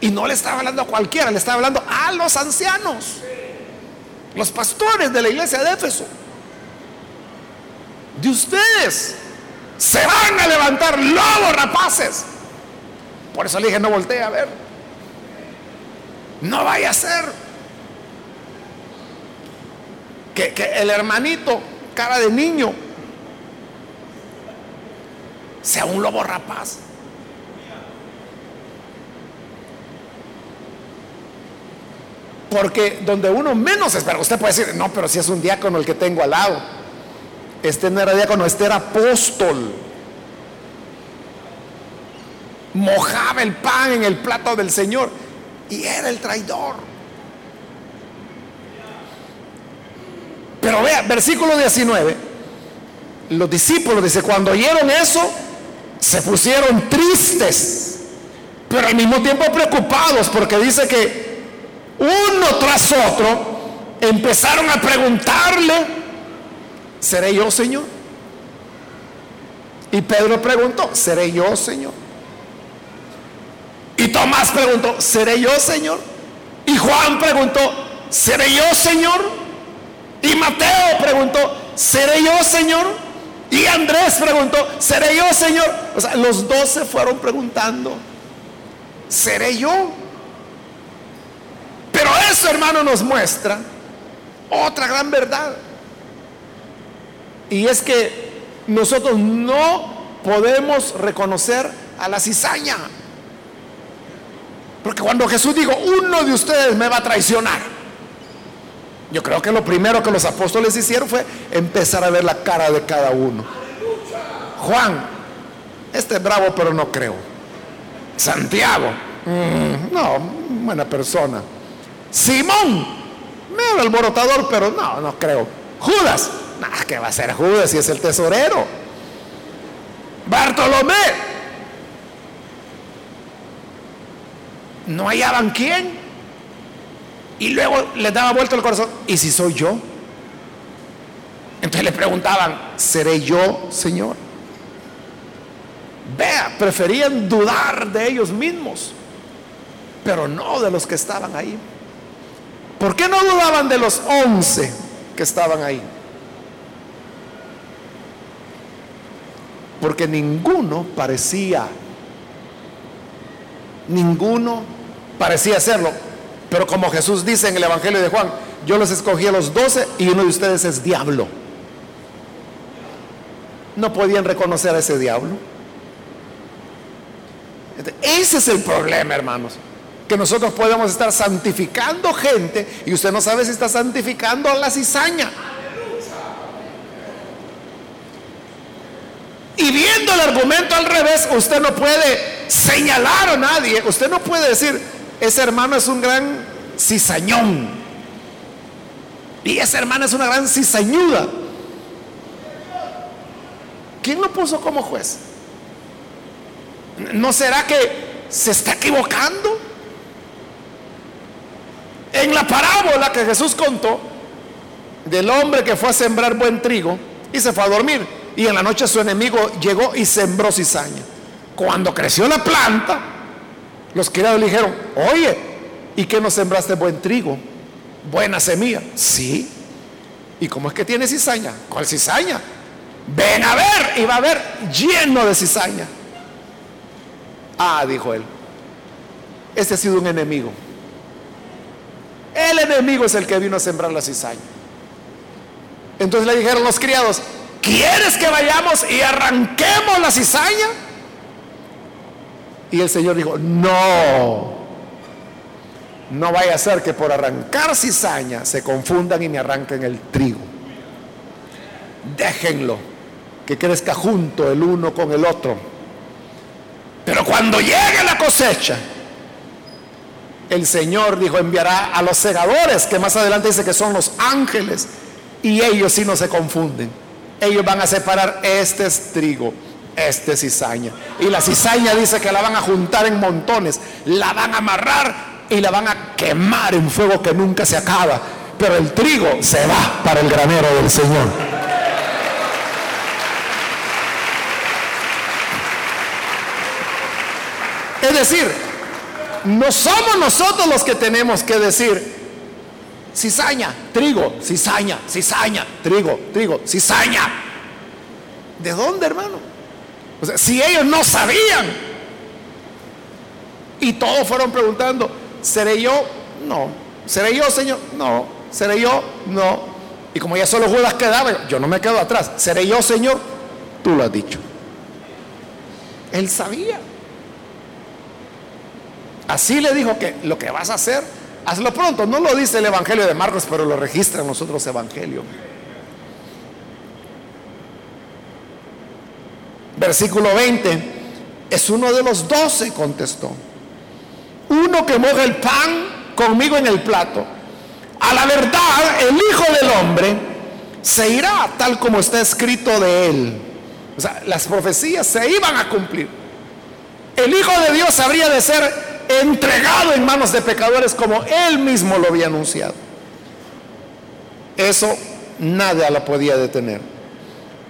[0.00, 3.16] Y no le estaba hablando a cualquiera, le estaba hablando a los ancianos,
[4.34, 6.06] los pastores de la iglesia de Éfeso.
[8.20, 9.16] De ustedes
[9.76, 12.24] se van a levantar lobos rapaces.
[13.34, 14.48] Por eso le dije, no voltee a ver.
[16.40, 17.49] No vaya a ser
[20.34, 21.60] que, que el hermanito,
[21.94, 22.72] cara de niño,
[25.62, 26.78] sea un lobo rapaz.
[32.50, 35.86] Porque donde uno menos espera, usted puede decir, no, pero si es un diácono el
[35.86, 36.60] que tengo al lado.
[37.62, 39.72] Este no era diácono, este era apóstol.
[42.74, 45.10] Mojaba el pan en el plato del Señor
[45.68, 46.89] y era el traidor.
[50.60, 52.16] Pero vea, versículo 19.
[53.30, 55.30] Los discípulos, dice, cuando oyeron eso,
[55.98, 58.00] se pusieron tristes,
[58.68, 61.40] pero al mismo tiempo preocupados, porque dice que
[61.98, 63.60] uno tras otro,
[64.00, 65.86] empezaron a preguntarle,
[66.98, 67.84] ¿seré yo, Señor?
[69.92, 71.92] Y Pedro preguntó, ¿seré yo, Señor?
[73.96, 76.00] Y Tomás preguntó, ¿seré yo, Señor?
[76.64, 77.60] Y Juan preguntó,
[78.08, 79.39] ¿seré yo, Señor?
[80.22, 81.38] Y Mateo preguntó,
[81.74, 82.86] ¿seré yo, Señor?
[83.50, 85.68] Y Andrés preguntó, ¿seré yo, Señor?
[85.96, 87.96] O sea, los dos se fueron preguntando,
[89.08, 89.90] ¿seré yo?
[91.90, 93.58] Pero eso, hermano, nos muestra
[94.50, 95.56] otra gran verdad.
[97.48, 98.30] Y es que
[98.68, 101.68] nosotros no podemos reconocer
[101.98, 102.76] a la cizaña.
[104.84, 107.79] Porque cuando Jesús dijo, uno de ustedes me va a traicionar.
[109.12, 112.70] Yo creo que lo primero que los apóstoles hicieron fue empezar a ver la cara
[112.70, 113.44] de cada uno.
[114.58, 115.04] Juan,
[115.92, 117.14] este es bravo, pero no creo.
[118.16, 118.90] Santiago,
[119.24, 120.18] mm, no,
[120.64, 121.42] buena persona.
[122.10, 122.86] Simón,
[123.56, 125.46] medio alborotador, pero no, no creo.
[125.80, 126.30] Judas,
[126.60, 128.66] nada, que va a ser Judas si es el tesorero?
[130.26, 130.94] Bartolomé,
[134.86, 135.99] no hallaban quién.
[137.40, 139.76] Y luego les daba vuelta el corazón, ¿y si soy yo?
[141.56, 144.14] Entonces le preguntaban, ¿seré yo, Señor?
[146.18, 148.92] Vea, preferían dudar de ellos mismos,
[150.04, 151.56] pero no de los que estaban ahí.
[152.78, 154.70] ¿Por qué no dudaban de los once
[155.16, 155.80] que estaban ahí?
[159.80, 161.66] Porque ninguno parecía,
[163.88, 164.62] ninguno
[165.18, 166.09] parecía hacerlo.
[166.50, 168.30] Pero como Jesús dice en el Evangelio de Juan,
[168.66, 171.28] yo los escogí a los doce y uno de ustedes es diablo.
[173.76, 175.30] No podían reconocer a ese diablo.
[178.02, 179.54] Ese es el problema, hermanos
[180.10, 185.30] que nosotros podemos estar santificando gente y usted no sabe si está santificando la cizaña.
[189.56, 194.48] Y viendo el argumento al revés, usted no puede señalar a nadie, usted no puede
[194.48, 194.80] decir,
[195.20, 196.44] ese hermano es un gran
[196.78, 197.68] cizañón.
[199.44, 201.26] Y esa hermana es una gran cizañuda.
[204.02, 205.18] ¿Quién lo puso como juez?
[207.12, 209.58] ¿No será que se está equivocando?
[212.12, 214.00] En la parábola que Jesús contó
[215.04, 216.98] del hombre que fue a sembrar buen trigo
[217.32, 218.06] y se fue a dormir.
[218.36, 221.02] Y en la noche su enemigo llegó y sembró cizaña.
[221.54, 223.00] Cuando creció la planta,
[223.94, 224.74] los criados le dijeron,
[225.12, 225.36] oye,
[225.96, 227.38] ¿y qué no sembraste buen trigo?
[228.10, 228.82] Buena semilla.
[228.94, 229.48] Sí.
[230.40, 231.52] ¿Y cómo es que tiene cizaña?
[231.68, 232.40] ¿Cuál cizaña?
[233.06, 234.40] Ven a ver y va a ver
[234.72, 235.86] lleno de cizaña.
[237.58, 238.22] Ah, dijo él.
[239.54, 240.50] Este ha sido un enemigo.
[242.34, 244.40] El enemigo es el que vino a sembrar la cizaña.
[245.98, 247.20] Entonces le dijeron los criados,
[247.60, 250.68] ¿quieres que vayamos y arranquemos la cizaña?
[252.70, 254.52] Y el Señor dijo, no,
[256.10, 260.40] no vaya a ser que por arrancar cizaña se confundan y me arranquen el trigo.
[262.16, 262.78] Déjenlo,
[263.44, 265.56] que crezca junto el uno con el otro.
[267.04, 268.76] Pero cuando llegue la cosecha,
[270.48, 274.88] el Señor dijo, enviará a los segadores, que más adelante dice que son los ángeles,
[275.42, 276.90] y ellos sí no se confunden.
[277.40, 279.54] Ellos van a separar, este es trigo,
[280.08, 280.92] este es cizaña.
[281.18, 285.14] Y la cizaña dice que la van a juntar en montones, la van a amarrar
[285.48, 288.20] y la van a quemar en fuego que nunca se acaba.
[288.58, 291.28] Pero el trigo se va para el granero del Señor.
[298.02, 298.50] Es decir,
[299.44, 302.20] no somos nosotros los que tenemos que decir,
[303.14, 307.28] cizaña, trigo, cizaña, cizaña, trigo, trigo, cizaña.
[308.58, 309.49] ¿De dónde, hermano?
[310.20, 311.66] O sea, si ellos no sabían
[313.80, 315.10] y todos fueron preguntando,
[315.40, 316.04] ¿seré yo?
[316.46, 316.68] No.
[317.06, 317.78] ¿Seré yo, Señor?
[317.96, 318.26] No.
[318.50, 319.02] ¿Seré yo?
[319.26, 319.60] No.
[320.12, 322.32] Y como ya solo Judas quedaba, yo no me quedo atrás.
[322.36, 323.18] ¿Seré yo, Señor?
[323.82, 324.38] Tú lo has dicho.
[326.12, 326.78] Él sabía.
[329.28, 331.04] Así le dijo que lo que vas a hacer,
[331.46, 332.04] hazlo pronto.
[332.04, 335.24] No lo dice el Evangelio de Marcos, pero lo registra en los otros evangelios.
[339.80, 340.82] Versículo 20.
[341.48, 343.32] Es uno de los doce, contestó.
[344.50, 347.24] Uno que moja el pan conmigo en el plato.
[347.98, 350.16] A la verdad, el Hijo del Hombre
[350.82, 353.40] se irá tal como está escrito de él.
[353.96, 356.08] O sea, las profecías se iban a cumplir.
[357.16, 361.96] El Hijo de Dios habría de ser entregado en manos de pecadores como él mismo
[361.98, 362.74] lo había anunciado.
[364.56, 364.94] Eso
[365.38, 366.80] nada la podía detener.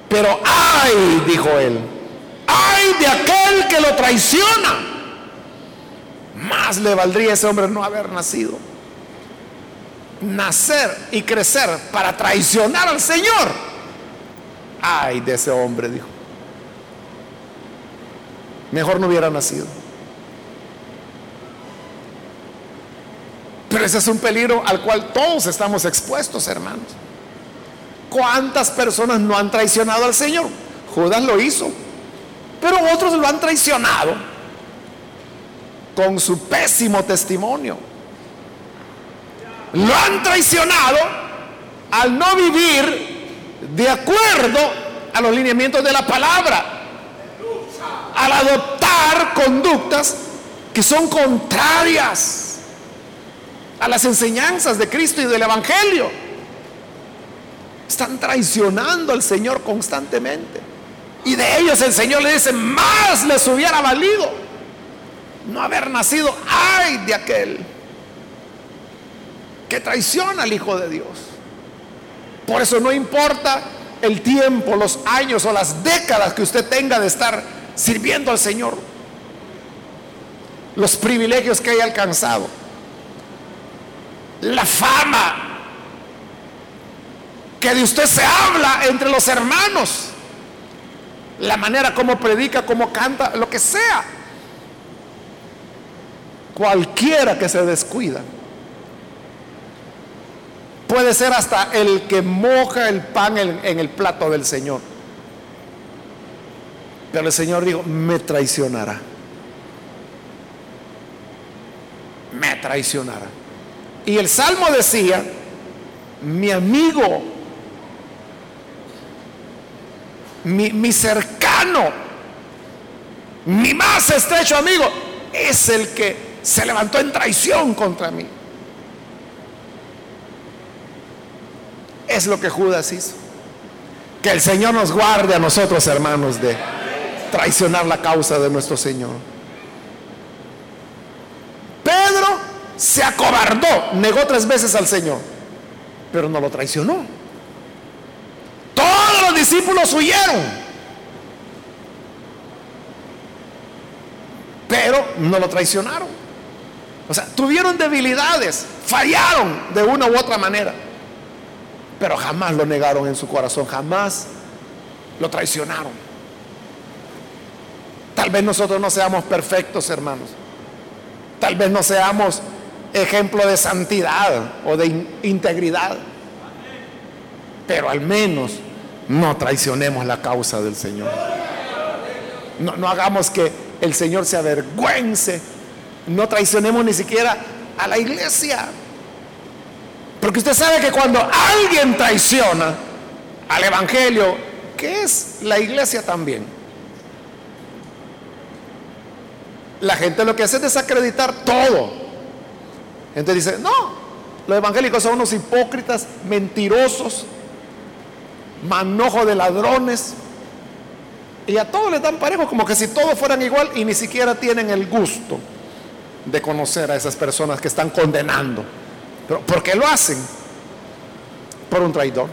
[0.09, 1.79] Pero ay, dijo él,
[2.51, 4.87] ay de aquel que lo traiciona.
[6.35, 8.59] Más le valdría a ese hombre no haber nacido.
[10.21, 13.49] Nacer y crecer para traicionar al Señor.
[14.83, 16.07] Ay de ese hombre, dijo.
[18.73, 19.67] Mejor no hubiera nacido.
[23.69, 26.87] Pero ese es un peligro al cual todos estamos expuestos, hermanos.
[28.09, 30.49] ¿Cuántas personas no han traicionado al Señor?
[30.95, 31.71] Judas lo hizo.
[32.61, 34.15] Pero otros lo han traicionado
[35.95, 37.77] con su pésimo testimonio.
[39.73, 40.99] Lo han traicionado
[41.91, 43.21] al no vivir
[43.75, 44.59] de acuerdo
[45.13, 46.65] a los lineamientos de la palabra,
[48.15, 50.17] al adoptar conductas
[50.73, 52.59] que son contrarias
[53.81, 56.11] a las enseñanzas de Cristo y del Evangelio.
[57.89, 60.70] Están traicionando al Señor constantemente.
[61.25, 64.31] Y de ellos el Señor le dice, más les hubiera valido
[65.47, 66.35] no haber nacido.
[66.49, 67.59] Ay de aquel
[69.69, 71.07] que traiciona al Hijo de Dios.
[72.47, 73.63] Por eso no importa
[74.03, 77.43] el tiempo, los años o las décadas que usted tenga de estar
[77.77, 78.77] sirviendo al Señor,
[80.75, 82.49] los privilegios que haya alcanzado,
[84.41, 85.47] la fama
[87.61, 90.10] que de usted se habla entre los hermanos
[91.41, 94.05] la manera como predica, como canta, lo que sea.
[96.55, 98.21] Cualquiera que se descuida.
[100.87, 104.81] Puede ser hasta el que moja el pan en, en el plato del Señor.
[107.13, 109.01] Pero el Señor dijo, me traicionará.
[112.39, 113.27] Me traicionará.
[114.05, 115.25] Y el Salmo decía,
[116.23, 117.23] mi amigo
[120.45, 121.91] mi, cercano,
[123.47, 124.85] mi más estrecho amigo,
[125.33, 128.27] es el que se levantó en traición contra mí.
[132.09, 133.13] Es lo que Judas hizo.
[134.23, 136.57] Que el Señor nos guarde a nosotros, hermanos, de
[137.31, 139.13] traicionar la causa de nuestro Señor.
[141.85, 142.27] Pedro
[142.77, 145.19] se acobardó, negó tres veces al Señor,
[146.13, 147.20] pero no lo traicionó
[149.51, 150.61] discípulos huyeron.
[154.69, 156.09] Pero no lo traicionaron.
[157.09, 160.73] O sea, tuvieron debilidades, fallaron de una u otra manera.
[161.99, 164.29] Pero jamás lo negaron en su corazón, jamás
[165.19, 165.93] lo traicionaron.
[168.15, 170.29] Tal vez nosotros no seamos perfectos, hermanos.
[171.41, 172.41] Tal vez no seamos
[172.93, 175.97] ejemplo de santidad o de integridad.
[177.67, 178.53] Pero al menos
[179.11, 181.11] no traicionemos la causa del Señor.
[182.61, 183.51] No, hagamos que
[183.81, 185.41] el Señor se avergüence.
[186.07, 187.37] No traicionemos ni siquiera
[187.77, 188.69] a la iglesia.
[190.21, 192.77] Porque usted sabe que cuando alguien traiciona
[193.49, 194.37] al Evangelio,
[194.77, 196.45] que es la iglesia también,
[199.81, 201.91] la gente lo que hace es desacreditar todo.
[203.17, 203.93] Entonces dice, no,
[204.47, 207.27] los evangélicos son unos hipócritas, mentirosos,
[208.69, 210.15] manojo de ladrones.
[211.47, 214.35] Y a todos les dan parejo, como que si todos fueran igual y ni siquiera
[214.35, 215.39] tienen el gusto
[216.25, 218.65] de conocer a esas personas que están condenando.
[219.27, 220.19] Pero ¿por qué lo hacen?
[221.69, 222.29] Por un traidor.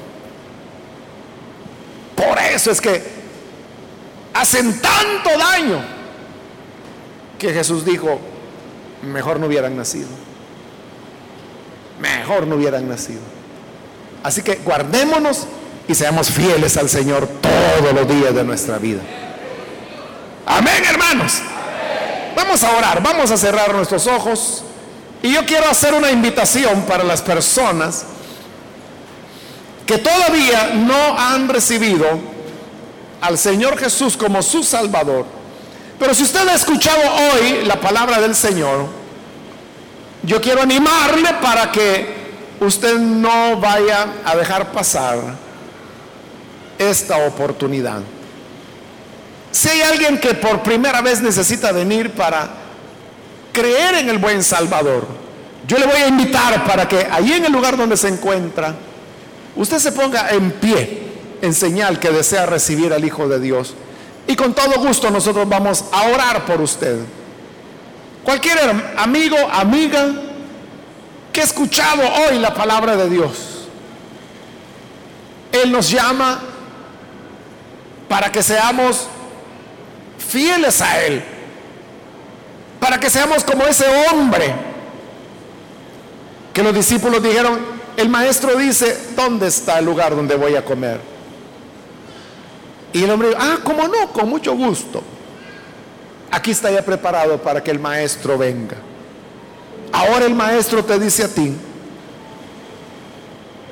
[2.15, 3.03] Por eso es que
[4.33, 5.83] hacen tanto daño
[7.39, 8.19] que Jesús dijo,
[9.03, 10.07] mejor no hubieran nacido.
[11.99, 13.21] Mejor no hubieran nacido.
[14.23, 15.47] Así que guardémonos
[15.87, 19.01] y seamos fieles al Señor todos los días de nuestra vida.
[20.45, 21.41] Amén, hermanos.
[22.35, 24.63] Vamos a orar, vamos a cerrar nuestros ojos.
[25.23, 28.05] Y yo quiero hacer una invitación para las personas
[29.85, 32.05] que todavía no han recibido
[33.21, 35.25] al Señor Jesús como su Salvador.
[35.97, 38.85] Pero si usted ha escuchado hoy la palabra del Señor,
[40.23, 42.15] yo quiero animarle para que
[42.59, 45.46] usted no vaya a dejar pasar
[46.77, 48.01] esta oportunidad.
[49.51, 52.49] Si hay alguien que por primera vez necesita venir para
[53.51, 55.07] creer en el buen Salvador,
[55.67, 58.75] yo le voy a invitar para que allí en el lugar donde se encuentra,
[59.55, 61.07] usted se ponga en pie
[61.41, 63.73] en señal que desea recibir al Hijo de Dios.
[64.27, 66.99] Y con todo gusto nosotros vamos a orar por usted.
[68.23, 68.59] Cualquier
[68.97, 70.13] amigo, amiga
[71.31, 73.67] que ha escuchado hoy la palabra de Dios,
[75.51, 76.41] Él nos llama
[78.07, 79.07] para que seamos
[80.17, 81.23] fieles a Él,
[82.79, 84.53] para que seamos como ese hombre
[86.53, 87.59] que los discípulos dijeron,
[87.97, 90.99] el maestro dice, ¿dónde está el lugar donde voy a comer?
[92.93, 94.11] Y el hombre, ah, ¿cómo no?
[94.11, 95.03] Con mucho gusto.
[96.31, 98.77] Aquí está ya preparado para que el maestro venga.
[99.91, 101.53] Ahora el maestro te dice a ti,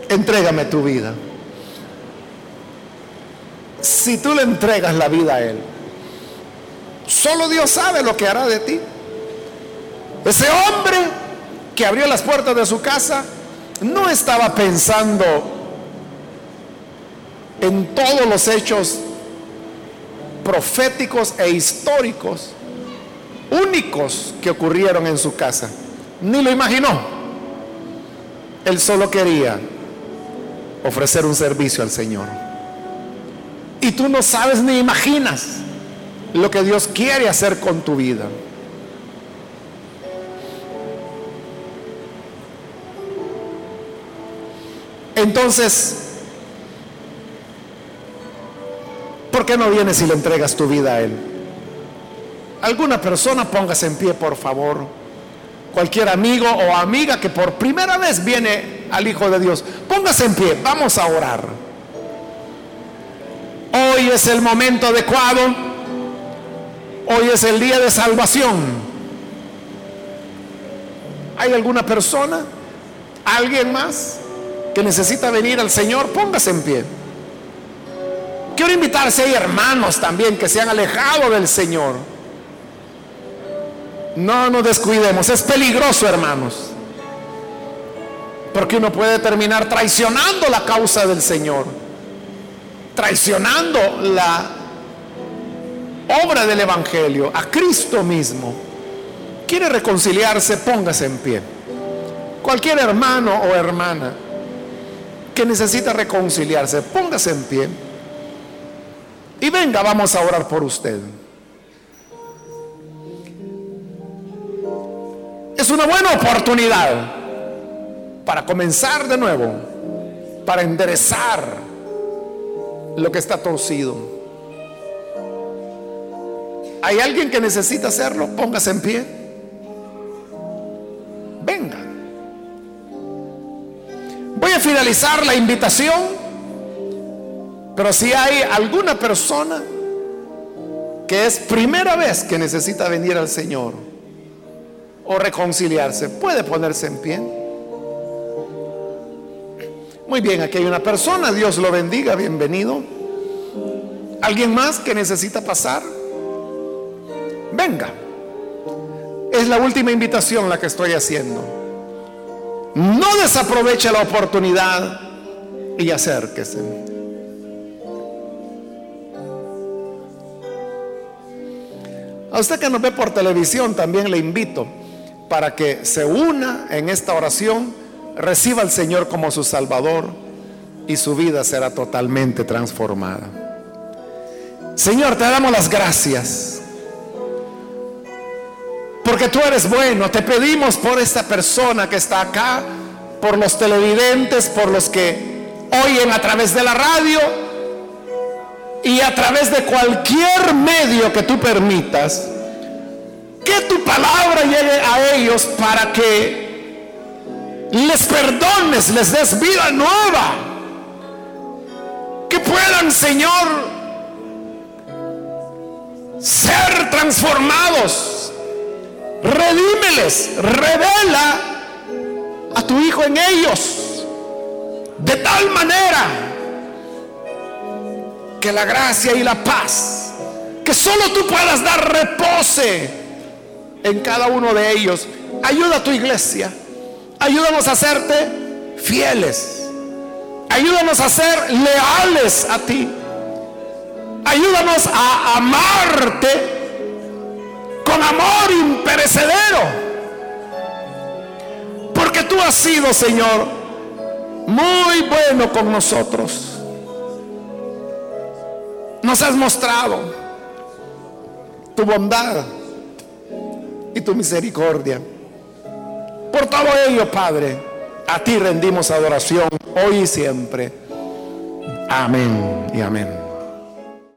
[0.09, 1.13] entrégame tu vida.
[3.85, 5.59] Si tú le entregas la vida a Él,
[7.05, 8.79] solo Dios sabe lo que hará de ti.
[10.25, 10.97] Ese hombre
[11.75, 13.23] que abrió las puertas de su casa
[13.81, 15.23] no estaba pensando
[17.61, 18.97] en todos los hechos
[20.43, 22.53] proféticos e históricos
[23.51, 25.69] únicos que ocurrieron en su casa.
[26.21, 27.01] Ni lo imaginó.
[28.65, 29.59] Él solo quería
[30.83, 32.44] ofrecer un servicio al Señor.
[33.85, 35.57] Y tú no sabes ni imaginas
[36.33, 38.25] lo que Dios quiere hacer con tu vida.
[45.13, 45.97] Entonces,
[49.31, 51.11] ¿por qué no vienes y le entregas tu vida a Él?
[52.63, 54.87] Alguna persona póngase en pie, por favor.
[55.75, 60.33] Cualquier amigo o amiga que por primera vez viene al Hijo de Dios, póngase en
[60.33, 61.64] pie, vamos a orar.
[63.75, 65.41] Hoy es el momento adecuado.
[67.07, 68.55] Hoy es el día de salvación.
[71.37, 72.45] ¿Hay alguna persona?
[73.25, 74.19] ¿Alguien más
[74.73, 76.07] que necesita venir al Señor?
[76.07, 76.85] Póngase en pie.
[78.55, 81.95] Quiero invitar si hay hermanos también que se han alejado del Señor.
[84.15, 85.27] No nos descuidemos.
[85.27, 86.71] Es peligroso, hermanos.
[88.53, 91.84] Porque uno puede terminar traicionando la causa del Señor
[92.95, 94.49] traicionando la
[96.23, 98.53] obra del Evangelio, a Cristo mismo,
[99.47, 101.41] quiere reconciliarse, póngase en pie.
[102.41, 104.13] Cualquier hermano o hermana
[105.33, 107.69] que necesita reconciliarse, póngase en pie.
[109.41, 110.99] Y venga, vamos a orar por usted.
[115.57, 117.11] Es una buena oportunidad
[118.23, 121.64] para comenzar de nuevo, para enderezar
[122.95, 123.95] lo que está torcido.
[126.81, 128.27] ¿Hay alguien que necesita hacerlo?
[128.35, 129.05] Póngase en pie.
[131.43, 131.77] Venga.
[134.35, 135.99] Voy a finalizar la invitación,
[137.75, 139.63] pero si hay alguna persona
[141.07, 143.73] que es primera vez que necesita venir al Señor
[145.05, 147.44] o reconciliarse, puede ponerse en pie.
[150.07, 152.83] Muy bien, aquí hay una persona, Dios lo bendiga, bienvenido.
[154.21, 155.81] ¿Alguien más que necesita pasar?
[157.51, 157.91] Venga.
[159.31, 161.43] Es la última invitación la que estoy haciendo.
[162.75, 164.99] No desaproveche la oportunidad
[165.77, 166.59] y acérquese.
[172.31, 174.67] A usted que nos ve por televisión también le invito
[175.29, 177.84] para que se una en esta oración
[178.15, 180.09] reciba al Señor como su Salvador
[180.87, 183.29] y su vida será totalmente transformada.
[184.75, 186.61] Señor, te damos las gracias.
[189.03, 190.09] porque tú eres bueno.
[190.09, 192.63] Te pedimos por esta persona que está acá,
[193.21, 195.45] por los televidentes, por los que
[195.85, 197.19] oyen a través de la radio
[198.83, 202.27] y a través de cualquier medio que tú permitas,
[203.43, 206.44] que tu palabra llegue a ellos para que
[207.75, 210.35] les perdones, les des vida nueva,
[212.29, 213.47] que puedan, Señor,
[216.19, 218.31] ser transformados.
[219.23, 221.39] Redímeles, revela
[222.55, 224.05] a tu Hijo en ellos.
[224.99, 226.05] De tal manera
[228.39, 230.13] que la gracia y la paz,
[230.63, 232.89] que solo tú puedas dar repose
[233.83, 235.05] en cada uno de ellos.
[235.43, 236.49] Ayuda a tu iglesia.
[237.19, 239.63] Ayúdanos a hacerte fieles.
[240.49, 242.87] Ayúdanos a ser leales a ti.
[244.25, 246.55] Ayúdanos a amarte
[247.85, 249.85] con amor imperecedero.
[251.93, 253.47] Porque tú has sido, Señor,
[254.47, 256.59] muy bueno con nosotros.
[259.01, 259.99] Nos has mostrado
[261.75, 262.43] tu bondad
[263.93, 264.99] y tu misericordia.
[266.35, 267.57] Por todo ello, Padre,
[268.05, 270.69] a ti rendimos adoración hoy y siempre.
[271.89, 273.24] Amén y amén.